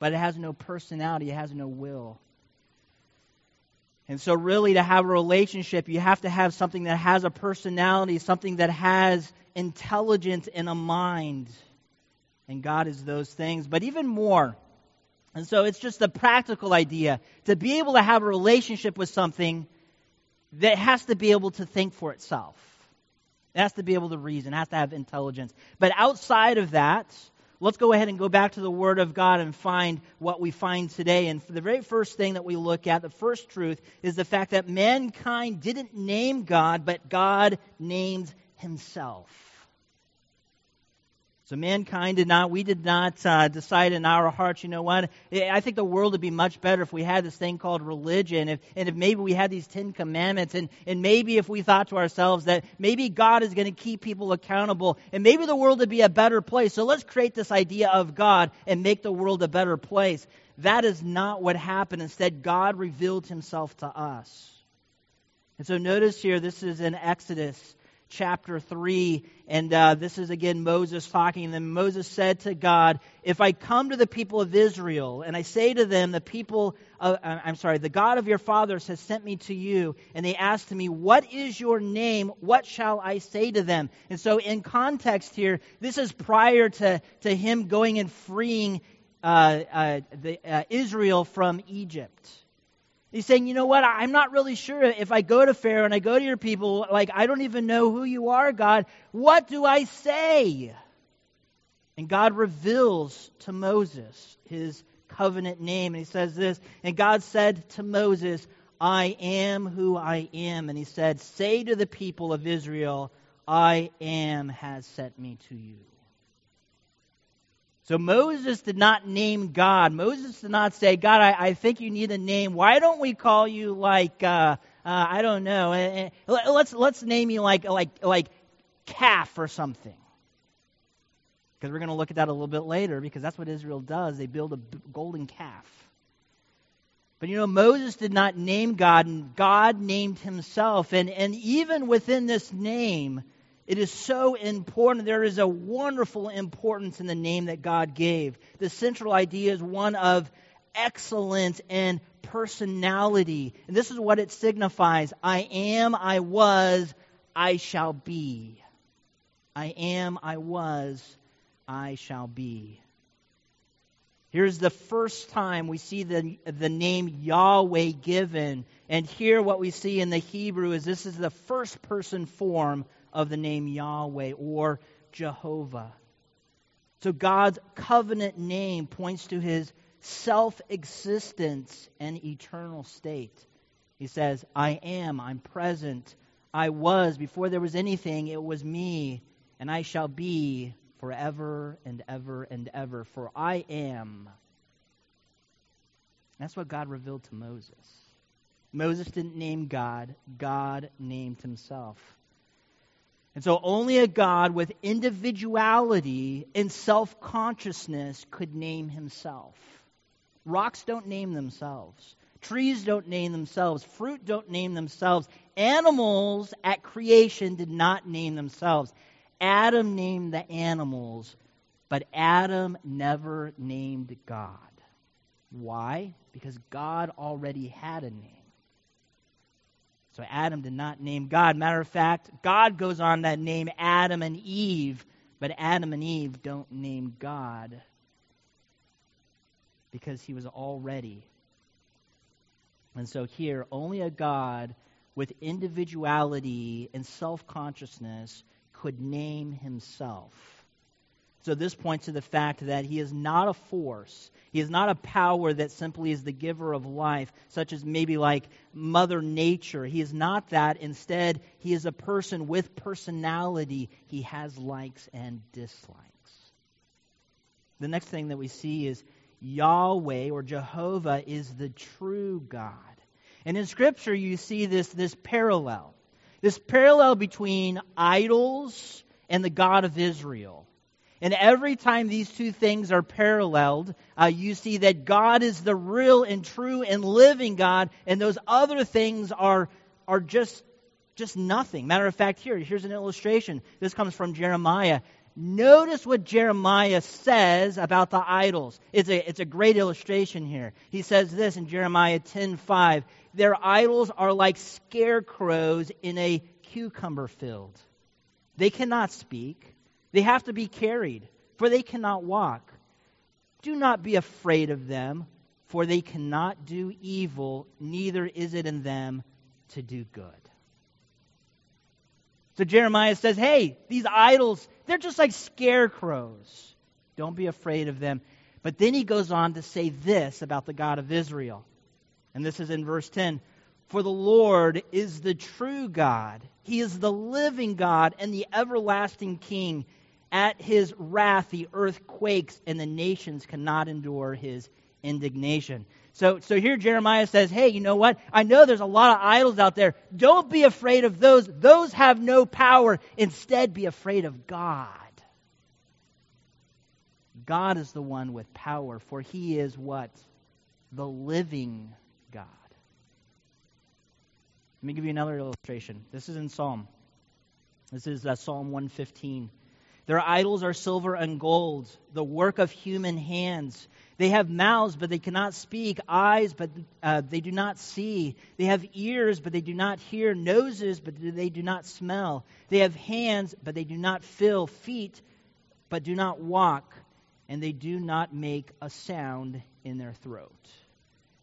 but 0.00 0.12
it 0.12 0.16
has 0.16 0.36
no 0.36 0.52
personality, 0.52 1.30
it 1.30 1.34
has 1.34 1.54
no 1.54 1.68
will. 1.68 2.20
And 4.10 4.20
so, 4.20 4.34
really, 4.34 4.74
to 4.74 4.82
have 4.82 5.04
a 5.04 5.08
relationship, 5.08 5.88
you 5.88 6.00
have 6.00 6.22
to 6.22 6.28
have 6.28 6.52
something 6.52 6.82
that 6.82 6.96
has 6.96 7.22
a 7.22 7.30
personality, 7.30 8.18
something 8.18 8.56
that 8.56 8.68
has 8.68 9.32
intelligence 9.54 10.48
and 10.52 10.68
a 10.68 10.74
mind. 10.74 11.48
And 12.48 12.60
God 12.60 12.88
is 12.88 13.04
those 13.04 13.32
things, 13.32 13.68
but 13.68 13.84
even 13.84 14.08
more. 14.08 14.56
And 15.32 15.46
so, 15.46 15.62
it's 15.62 15.78
just 15.78 16.02
a 16.02 16.08
practical 16.08 16.72
idea 16.72 17.20
to 17.44 17.54
be 17.54 17.78
able 17.78 17.92
to 17.92 18.02
have 18.02 18.22
a 18.22 18.26
relationship 18.26 18.98
with 18.98 19.10
something 19.10 19.68
that 20.54 20.76
has 20.76 21.04
to 21.04 21.14
be 21.14 21.30
able 21.30 21.52
to 21.52 21.64
think 21.64 21.94
for 21.94 22.12
itself. 22.12 22.56
It 23.54 23.60
has 23.60 23.74
to 23.74 23.84
be 23.84 23.94
able 23.94 24.08
to 24.08 24.18
reason, 24.18 24.54
it 24.54 24.56
has 24.56 24.68
to 24.70 24.76
have 24.76 24.92
intelligence. 24.92 25.54
But 25.78 25.92
outside 25.96 26.58
of 26.58 26.72
that, 26.72 27.06
let's 27.60 27.76
go 27.76 27.92
ahead 27.92 28.08
and 28.08 28.18
go 28.18 28.28
back 28.28 28.52
to 28.52 28.60
the 28.60 28.70
Word 28.70 28.98
of 28.98 29.14
God 29.14 29.40
and 29.40 29.54
find 29.54 30.00
what 30.18 30.40
we 30.40 30.50
find 30.50 30.90
today. 30.90 31.28
And 31.28 31.40
the 31.42 31.60
very 31.60 31.82
first 31.82 32.16
thing 32.16 32.34
that 32.34 32.44
we 32.44 32.56
look 32.56 32.86
at, 32.86 33.02
the 33.02 33.10
first 33.10 33.50
truth, 33.50 33.80
is 34.02 34.16
the 34.16 34.24
fact 34.24 34.52
that 34.52 34.68
mankind 34.68 35.60
didn't 35.60 35.94
name 35.94 36.44
God, 36.44 36.84
but 36.84 37.08
God 37.08 37.58
named 37.78 38.32
himself. 38.56 39.49
So 41.50 41.56
mankind 41.56 42.16
did 42.16 42.28
not, 42.28 42.48
we 42.52 42.62
did 42.62 42.84
not 42.84 43.26
uh, 43.26 43.48
decide 43.48 43.92
in 43.92 44.06
our 44.06 44.30
hearts, 44.30 44.62
you 44.62 44.68
know 44.68 44.82
what? 44.82 45.10
I 45.32 45.58
think 45.58 45.74
the 45.74 45.82
world 45.82 46.12
would 46.12 46.20
be 46.20 46.30
much 46.30 46.60
better 46.60 46.80
if 46.82 46.92
we 46.92 47.02
had 47.02 47.24
this 47.24 47.34
thing 47.34 47.58
called 47.58 47.82
religion, 47.82 48.48
if, 48.48 48.60
and 48.76 48.88
if 48.88 48.94
maybe 48.94 49.20
we 49.20 49.32
had 49.32 49.50
these 49.50 49.66
Ten 49.66 49.92
Commandments, 49.92 50.54
and, 50.54 50.68
and 50.86 51.02
maybe 51.02 51.38
if 51.38 51.48
we 51.48 51.62
thought 51.62 51.88
to 51.88 51.96
ourselves 51.96 52.44
that 52.44 52.64
maybe 52.78 53.08
God 53.08 53.42
is 53.42 53.52
going 53.52 53.66
to 53.66 53.72
keep 53.72 54.00
people 54.00 54.30
accountable, 54.30 54.96
and 55.12 55.24
maybe 55.24 55.44
the 55.44 55.56
world 55.56 55.80
would 55.80 55.88
be 55.88 56.02
a 56.02 56.08
better 56.08 56.40
place. 56.40 56.72
So 56.72 56.84
let's 56.84 57.02
create 57.02 57.34
this 57.34 57.50
idea 57.50 57.90
of 57.90 58.14
God 58.14 58.52
and 58.64 58.84
make 58.84 59.02
the 59.02 59.10
world 59.10 59.42
a 59.42 59.48
better 59.48 59.76
place. 59.76 60.24
that 60.58 60.84
is 60.84 61.02
not 61.02 61.42
what 61.42 61.56
happened. 61.56 62.00
Instead, 62.00 62.44
God 62.44 62.78
revealed 62.78 63.26
himself 63.26 63.76
to 63.78 63.86
us. 63.86 64.52
And 65.58 65.66
so 65.66 65.78
notice 65.78 66.22
here, 66.22 66.38
this 66.38 66.62
is 66.62 66.80
in 66.80 66.94
Exodus 66.94 67.74
chapter 68.10 68.60
3. 68.60 69.24
And 69.48 69.72
uh, 69.72 69.94
this 69.94 70.18
is 70.18 70.30
again 70.30 70.62
Moses 70.62 71.06
talking. 71.08 71.46
And 71.46 71.54
then 71.54 71.70
Moses 71.70 72.06
said 72.06 72.40
to 72.40 72.54
God, 72.54 73.00
If 73.22 73.40
I 73.40 73.52
come 73.52 73.90
to 73.90 73.96
the 73.96 74.06
people 74.06 74.40
of 74.40 74.54
Israel 74.54 75.22
and 75.22 75.36
I 75.36 75.42
say 75.42 75.72
to 75.72 75.86
them, 75.86 76.10
The 76.10 76.20
people, 76.20 76.76
of, 76.98 77.18
uh, 77.22 77.38
I'm 77.44 77.56
sorry, 77.56 77.78
the 77.78 77.88
God 77.88 78.18
of 78.18 78.28
your 78.28 78.38
fathers 78.38 78.86
has 78.88 79.00
sent 79.00 79.24
me 79.24 79.36
to 79.36 79.54
you, 79.54 79.96
and 80.14 80.26
they 80.26 80.34
ask 80.34 80.68
to 80.68 80.74
me, 80.74 80.88
What 80.88 81.32
is 81.32 81.58
your 81.58 81.80
name? 81.80 82.28
What 82.40 82.66
shall 82.66 83.00
I 83.00 83.18
say 83.18 83.50
to 83.52 83.62
them? 83.62 83.88
And 84.10 84.20
so, 84.20 84.38
in 84.38 84.62
context 84.62 85.34
here, 85.34 85.60
this 85.80 85.96
is 85.96 86.12
prior 86.12 86.68
to, 86.68 87.00
to 87.22 87.34
him 87.34 87.68
going 87.68 87.98
and 87.98 88.10
freeing 88.10 88.82
uh, 89.22 89.60
uh 89.72 90.00
the, 90.20 90.38
uh, 90.44 90.64
Israel 90.68 91.24
from 91.24 91.60
Egypt. 91.68 92.28
He's 93.12 93.26
saying, 93.26 93.48
you 93.48 93.54
know 93.54 93.66
what? 93.66 93.82
I'm 93.82 94.12
not 94.12 94.30
really 94.30 94.54
sure 94.54 94.82
if 94.82 95.10
I 95.10 95.22
go 95.22 95.44
to 95.44 95.52
Pharaoh 95.52 95.84
and 95.84 95.92
I 95.92 95.98
go 95.98 96.16
to 96.16 96.24
your 96.24 96.36
people, 96.36 96.86
like, 96.90 97.10
I 97.12 97.26
don't 97.26 97.40
even 97.40 97.66
know 97.66 97.90
who 97.90 98.04
you 98.04 98.28
are, 98.28 98.52
God. 98.52 98.86
What 99.10 99.48
do 99.48 99.64
I 99.64 99.84
say? 99.84 100.74
And 101.96 102.08
God 102.08 102.34
reveals 102.34 103.30
to 103.40 103.52
Moses 103.52 104.38
his 104.44 104.82
covenant 105.08 105.60
name. 105.60 105.94
And 105.94 105.98
he 105.98 106.10
says 106.10 106.34
this 106.36 106.60
And 106.84 106.96
God 106.96 107.22
said 107.24 107.68
to 107.70 107.82
Moses, 107.82 108.46
I 108.80 109.16
am 109.20 109.66
who 109.66 109.96
I 109.96 110.28
am. 110.32 110.68
And 110.68 110.78
he 110.78 110.84
said, 110.84 111.20
Say 111.20 111.64
to 111.64 111.74
the 111.74 111.86
people 111.86 112.32
of 112.32 112.46
Israel, 112.46 113.10
I 113.46 113.90
am 114.00 114.48
has 114.48 114.86
sent 114.86 115.18
me 115.18 115.36
to 115.48 115.56
you. 115.56 115.76
So 117.84 117.98
Moses 117.98 118.60
did 118.60 118.76
not 118.76 119.06
name 119.06 119.52
God. 119.52 119.92
Moses 119.92 120.40
did 120.40 120.50
not 120.50 120.74
say, 120.74 120.96
God, 120.96 121.20
I, 121.20 121.34
I 121.38 121.54
think 121.54 121.80
you 121.80 121.90
need 121.90 122.10
a 122.10 122.18
name. 122.18 122.54
Why 122.54 122.78
don't 122.78 123.00
we 123.00 123.14
call 123.14 123.48
you 123.48 123.72
like, 123.72 124.22
uh, 124.22 124.56
uh, 124.56 124.56
I 124.84 125.22
don't 125.22 125.44
know, 125.44 125.72
uh, 125.72 126.10
let's, 126.26 126.72
let's 126.72 127.02
name 127.02 127.30
you 127.30 127.40
like, 127.40 127.64
like, 127.64 127.88
like 128.02 128.28
calf 128.86 129.38
or 129.38 129.48
something. 129.48 129.94
Because 131.58 131.72
we're 131.72 131.78
going 131.78 131.88
to 131.88 131.94
look 131.94 132.10
at 132.10 132.16
that 132.16 132.28
a 132.28 132.32
little 132.32 132.46
bit 132.46 132.62
later 132.62 133.00
because 133.00 133.22
that's 133.22 133.36
what 133.36 133.48
Israel 133.48 133.80
does. 133.80 134.16
They 134.16 134.26
build 134.26 134.52
a 134.52 134.58
golden 134.92 135.26
calf. 135.26 135.66
But 137.18 137.28
you 137.28 137.36
know, 137.36 137.46
Moses 137.46 137.96
did 137.96 138.14
not 138.14 138.38
name 138.38 138.76
God, 138.76 139.06
and 139.06 139.36
God 139.36 139.78
named 139.78 140.18
himself. 140.18 140.94
And, 140.94 141.10
and 141.10 141.34
even 141.34 141.86
within 141.86 142.24
this 142.26 142.50
name, 142.50 143.22
it 143.70 143.78
is 143.78 143.92
so 143.92 144.34
important. 144.34 145.06
There 145.06 145.22
is 145.22 145.38
a 145.38 145.46
wonderful 145.46 146.28
importance 146.28 146.98
in 146.98 147.06
the 147.06 147.14
name 147.14 147.44
that 147.44 147.62
God 147.62 147.94
gave. 147.94 148.36
The 148.58 148.68
central 148.68 149.12
idea 149.12 149.52
is 149.52 149.62
one 149.62 149.94
of 149.94 150.28
excellence 150.74 151.60
and 151.70 152.00
personality. 152.20 153.54
And 153.68 153.76
this 153.76 153.92
is 153.92 154.00
what 154.00 154.18
it 154.18 154.32
signifies 154.32 155.12
I 155.22 155.46
am, 155.52 155.94
I 155.94 156.18
was, 156.18 156.92
I 157.36 157.58
shall 157.58 157.92
be. 157.92 158.60
I 159.54 159.66
am, 159.66 160.18
I 160.20 160.38
was, 160.38 161.16
I 161.68 161.94
shall 161.94 162.26
be. 162.26 162.80
Here's 164.30 164.58
the 164.58 164.70
first 164.70 165.30
time 165.30 165.68
we 165.68 165.78
see 165.78 166.02
the, 166.02 166.40
the 166.44 166.68
name 166.68 167.08
Yahweh 167.20 167.92
given. 168.02 168.64
And 168.88 169.06
here, 169.06 169.40
what 169.40 169.60
we 169.60 169.70
see 169.70 170.00
in 170.00 170.10
the 170.10 170.18
Hebrew 170.18 170.72
is 170.72 170.84
this 170.84 171.06
is 171.06 171.16
the 171.16 171.30
first 171.30 171.80
person 171.82 172.26
form 172.26 172.84
of 173.12 173.28
the 173.28 173.36
name 173.36 173.68
Yahweh 173.68 174.32
or 174.32 174.80
Jehovah. 175.12 175.92
So 177.02 177.12
God's 177.12 177.58
covenant 177.74 178.38
name 178.38 178.86
points 178.86 179.26
to 179.28 179.40
his 179.40 179.72
self 180.00 180.60
existence 180.68 181.88
and 181.98 182.22
eternal 182.24 182.84
state. 182.84 183.46
He 183.98 184.06
says, 184.06 184.44
I 184.54 184.72
am, 184.82 185.20
I'm 185.20 185.38
present, 185.38 186.14
I 186.52 186.70
was. 186.70 187.16
Before 187.16 187.48
there 187.48 187.60
was 187.60 187.74
anything, 187.74 188.28
it 188.28 188.42
was 188.42 188.64
me, 188.64 189.22
and 189.58 189.70
I 189.70 189.82
shall 189.82 190.08
be 190.08 190.74
forever 190.98 191.78
and 191.84 192.02
ever 192.08 192.44
and 192.44 192.70
ever, 192.72 193.04
for 193.04 193.30
I 193.34 193.64
am. 193.68 194.28
That's 196.38 196.56
what 196.56 196.68
God 196.68 196.88
revealed 196.88 197.24
to 197.24 197.34
Moses. 197.34 197.74
Moses 198.72 199.08
didn't 199.08 199.36
name 199.36 199.66
God, 199.66 200.14
God 200.38 200.90
named 200.98 201.42
himself. 201.42 201.98
And 203.40 203.44
so 203.46 203.58
only 203.62 203.96
a 203.96 204.06
God 204.06 204.52
with 204.52 204.70
individuality 204.82 206.46
and 206.54 206.70
self 206.70 207.18
consciousness 207.22 208.26
could 208.30 208.54
name 208.54 208.90
himself. 208.90 209.54
Rocks 210.44 210.84
don't 210.84 211.06
name 211.06 211.32
themselves. 211.32 212.16
Trees 212.42 212.84
don't 212.84 213.08
name 213.08 213.32
themselves. 213.32 213.82
Fruit 213.82 214.26
don't 214.26 214.50
name 214.50 214.74
themselves. 214.74 215.26
Animals 215.56 216.52
at 216.62 216.82
creation 216.82 217.54
did 217.54 217.70
not 217.70 218.06
name 218.06 218.34
themselves. 218.34 218.92
Adam 219.40 219.94
named 219.96 220.34
the 220.34 220.46
animals, 220.52 221.34
but 221.88 222.06
Adam 222.12 222.76
never 222.84 223.54
named 223.56 224.14
God. 224.26 224.58
Why? 225.48 226.12
Because 226.32 226.58
God 226.68 227.10
already 227.16 227.68
had 227.68 228.04
a 228.04 228.10
name. 228.10 228.39
So 230.12 230.24
Adam 230.28 230.62
did 230.62 230.72
not 230.72 231.00
name 231.00 231.28
God. 231.28 231.56
Matter 231.56 231.80
of 231.80 231.88
fact, 231.88 232.30
God 232.42 232.78
goes 232.78 233.00
on 233.00 233.22
that 233.22 233.38
name 233.38 233.70
Adam 233.78 234.22
and 234.22 234.36
Eve, 234.36 235.04
but 235.38 235.52
Adam 235.56 235.92
and 235.92 236.02
Eve 236.02 236.42
don't 236.42 236.70
name 236.70 237.14
God 237.18 237.80
because 239.92 240.20
he 240.20 240.34
was 240.34 240.46
already. 240.46 241.24
And 242.96 243.08
so 243.08 243.24
here, 243.24 243.66
only 243.70 244.00
a 244.00 244.10
God 244.10 244.74
with 245.14 245.32
individuality 245.40 246.90
and 246.92 247.06
self 247.06 247.46
consciousness 247.46 248.42
could 248.72 249.00
name 249.00 249.52
himself. 249.52 250.59
So 251.42 251.54
this 251.54 251.74
points 251.74 252.04
to 252.04 252.12
the 252.12 252.20
fact 252.20 252.66
that 252.66 252.84
he 252.84 252.98
is 252.98 253.12
not 253.12 253.48
a 253.48 253.54
force. 253.54 254.30
He 254.52 254.60
is 254.60 254.68
not 254.68 254.90
a 254.90 254.94
power 254.94 255.52
that 255.52 255.70
simply 255.70 256.10
is 256.10 256.22
the 256.22 256.32
giver 256.32 256.74
of 256.74 256.84
life, 256.84 257.32
such 257.48 257.72
as 257.72 257.82
maybe 257.82 258.18
like 258.18 258.46
Mother 258.74 259.22
Nature. 259.22 259.86
He 259.86 260.02
is 260.02 260.12
not 260.12 260.50
that. 260.50 260.76
Instead, 260.78 261.40
he 261.58 261.72
is 261.72 261.86
a 261.86 261.92
person 261.92 262.46
with 262.46 262.76
personality. 262.76 263.88
He 264.06 264.22
has 264.22 264.58
likes 264.58 265.08
and 265.14 265.40
dislikes. 265.52 266.00
The 267.78 267.88
next 267.88 268.06
thing 268.06 268.28
that 268.28 268.36
we 268.36 268.48
see 268.48 268.86
is 268.86 269.02
Yahweh 269.40 270.28
or 270.28 270.42
Jehovah 270.42 271.22
is 271.26 271.54
the 271.54 271.70
true 271.70 272.40
God. 272.46 272.74
And 273.46 273.56
in 273.56 273.64
Scripture, 273.64 274.14
you 274.14 274.36
see 274.36 274.66
this, 274.66 274.88
this 274.88 275.14
parallel. 275.14 275.94
This 276.42 276.58
parallel 276.58 277.14
between 277.14 277.80
idols 277.96 279.02
and 279.30 279.42
the 279.42 279.48
God 279.50 279.84
of 279.86 279.98
Israel. 279.98 280.66
And 281.22 281.34
every 281.34 281.76
time 281.76 282.08
these 282.08 282.30
two 282.30 282.50
things 282.50 282.92
are 282.92 283.02
paralleled, 283.02 283.94
uh, 284.20 284.26
you 284.26 284.54
see 284.54 284.78
that 284.78 285.04
God 285.04 285.42
is 285.42 285.60
the 285.60 285.76
real 285.76 286.22
and 286.22 286.44
true 286.44 286.82
and 286.82 287.04
living 287.04 287.56
God, 287.56 287.90
and 288.06 288.20
those 288.20 288.38
other 288.46 288.84
things 288.84 289.30
are, 289.30 289.68
are 290.08 290.20
just, 290.20 290.64
just 291.16 291.36
nothing. 291.36 291.86
Matter 291.86 292.06
of 292.06 292.14
fact, 292.14 292.40
here, 292.40 292.56
here's 292.56 292.86
an 292.86 292.92
illustration. 292.92 293.60
This 293.80 293.92
comes 293.92 294.14
from 294.14 294.32
Jeremiah. 294.32 295.02
Notice 295.36 296.06
what 296.06 296.24
Jeremiah 296.24 297.02
says 297.02 297.76
about 297.78 298.10
the 298.10 298.22
idols. 298.26 298.80
It's 298.92 299.08
a, 299.08 299.28
it's 299.28 299.40
a 299.40 299.44
great 299.44 299.76
illustration 299.76 300.46
here. 300.46 300.72
He 300.90 301.02
says 301.02 301.30
this 301.30 301.56
in 301.56 301.68
Jeremiah 301.68 302.18
10:5. 302.18 303.04
Their 303.34 303.54
idols 303.64 304.10
are 304.10 304.32
like 304.32 304.56
scarecrows 304.56 305.92
in 306.02 306.18
a 306.18 306.42
cucumber 306.62 307.28
field. 307.28 307.78
They 308.56 308.70
cannot 308.70 309.12
speak 309.12 309.76
they 310.12 310.22
have 310.22 310.44
to 310.44 310.52
be 310.52 310.66
carried, 310.66 311.28
for 311.56 311.68
they 311.68 311.82
cannot 311.82 312.24
walk. 312.24 312.72
Do 313.62 313.76
not 313.76 314.02
be 314.02 314.16
afraid 314.16 314.70
of 314.70 314.86
them, 314.86 315.26
for 315.66 315.86
they 315.86 316.00
cannot 316.00 316.64
do 316.64 316.92
evil, 317.00 317.66
neither 317.78 318.26
is 318.26 318.54
it 318.54 318.66
in 318.66 318.82
them 318.82 319.22
to 319.70 319.82
do 319.82 320.04
good. 320.04 320.24
So 322.56 322.64
Jeremiah 322.64 323.14
says, 323.14 323.36
hey, 323.36 323.78
these 323.88 324.04
idols, 324.04 324.66
they're 324.86 324.98
just 324.98 325.18
like 325.18 325.32
scarecrows. 325.32 326.74
Don't 327.16 327.36
be 327.36 327.46
afraid 327.46 327.88
of 327.88 328.00
them. 328.00 328.20
But 328.62 328.78
then 328.78 328.92
he 328.92 329.04
goes 329.04 329.30
on 329.30 329.54
to 329.54 329.62
say 329.62 329.90
this 329.90 330.42
about 330.42 330.66
the 330.66 330.72
God 330.72 330.98
of 330.98 331.12
Israel. 331.12 331.64
And 332.34 332.44
this 332.44 332.60
is 332.60 332.70
in 332.70 332.84
verse 332.84 333.08
10 333.08 333.40
For 333.88 334.02
the 334.02 334.10
Lord 334.10 334.82
is 334.92 335.20
the 335.20 335.34
true 335.34 335.88
God, 335.88 336.42
He 336.62 336.80
is 336.80 336.98
the 336.98 337.12
living 337.12 337.76
God 337.76 338.14
and 338.18 338.32
the 338.32 338.46
everlasting 338.52 339.38
King. 339.38 339.86
At 340.32 340.60
his 340.60 340.94
wrath, 340.96 341.50
the 341.50 341.68
earth 341.72 342.06
quakes, 342.06 342.60
and 342.66 342.78
the 342.78 342.86
nations 342.86 343.46
cannot 343.46 343.88
endure 343.88 344.34
his 344.34 344.68
indignation. 345.02 345.86
So, 346.12 346.40
so 346.40 346.60
here 346.60 346.76
Jeremiah 346.76 347.26
says, 347.26 347.50
hey, 347.50 347.68
you 347.68 347.80
know 347.80 347.96
what? 347.96 348.18
I 348.32 348.42
know 348.42 348.66
there's 348.66 348.80
a 348.80 348.86
lot 348.86 349.16
of 349.16 349.22
idols 349.22 349.58
out 349.58 349.74
there. 349.74 349.94
Don't 350.14 350.50
be 350.50 350.64
afraid 350.64 351.04
of 351.04 351.18
those. 351.18 351.46
Those 351.46 351.92
have 351.92 352.20
no 352.20 352.46
power. 352.46 353.00
Instead, 353.16 353.74
be 353.74 353.86
afraid 353.86 354.24
of 354.24 354.46
God. 354.46 354.88
God 357.46 357.78
is 357.78 357.90
the 357.92 358.02
one 358.02 358.32
with 358.32 358.52
power, 358.54 358.98
for 358.98 359.20
he 359.20 359.58
is 359.58 359.76
what? 359.76 360.10
the 360.92 361.06
living 361.06 361.94
God. 362.30 362.46
Let 364.82 364.86
me 364.86 364.92
give 364.94 365.04
you 365.04 365.10
another 365.10 365.38
illustration. 365.38 366.04
This 366.10 366.28
is 366.28 366.36
in 366.36 366.48
Psalm. 366.48 366.88
This 367.92 368.06
is 368.06 368.24
uh, 368.26 368.34
Psalm 368.34 368.70
115. 368.70 369.50
Their 370.10 370.18
idols 370.18 370.64
are 370.64 370.72
silver 370.74 371.14
and 371.14 371.38
gold, 371.38 371.88
the 372.12 372.24
work 372.24 372.58
of 372.58 372.72
human 372.72 373.16
hands. 373.16 373.86
They 374.18 374.30
have 374.30 374.50
mouths, 374.50 374.96
but 374.96 375.08
they 375.08 375.20
cannot 375.20 375.54
speak, 375.54 376.00
eyes, 376.08 376.52
but 376.52 376.68
uh, 377.00 377.20
they 377.20 377.38
do 377.38 377.52
not 377.52 377.78
see. 377.78 378.34
They 378.56 378.64
have 378.64 378.84
ears, 378.92 379.38
but 379.38 379.52
they 379.52 379.60
do 379.60 379.72
not 379.72 380.00
hear, 380.00 380.34
noses, 380.34 380.98
but 380.98 381.14
they 381.16 381.48
do 381.48 381.62
not 381.62 381.86
smell. 381.86 382.44
They 382.70 382.78
have 382.78 382.96
hands, 382.96 383.54
but 383.62 383.76
they 383.76 383.84
do 383.84 383.96
not 383.96 384.24
feel, 384.24 384.66
feet, 384.66 385.22
but 385.90 386.02
do 386.02 386.16
not 386.16 386.40
walk, 386.40 386.92
and 387.48 387.62
they 387.62 387.70
do 387.70 388.00
not 388.00 388.34
make 388.34 388.72
a 388.82 388.90
sound 388.90 389.62
in 389.84 389.96
their 389.98 390.14
throat. 390.24 390.68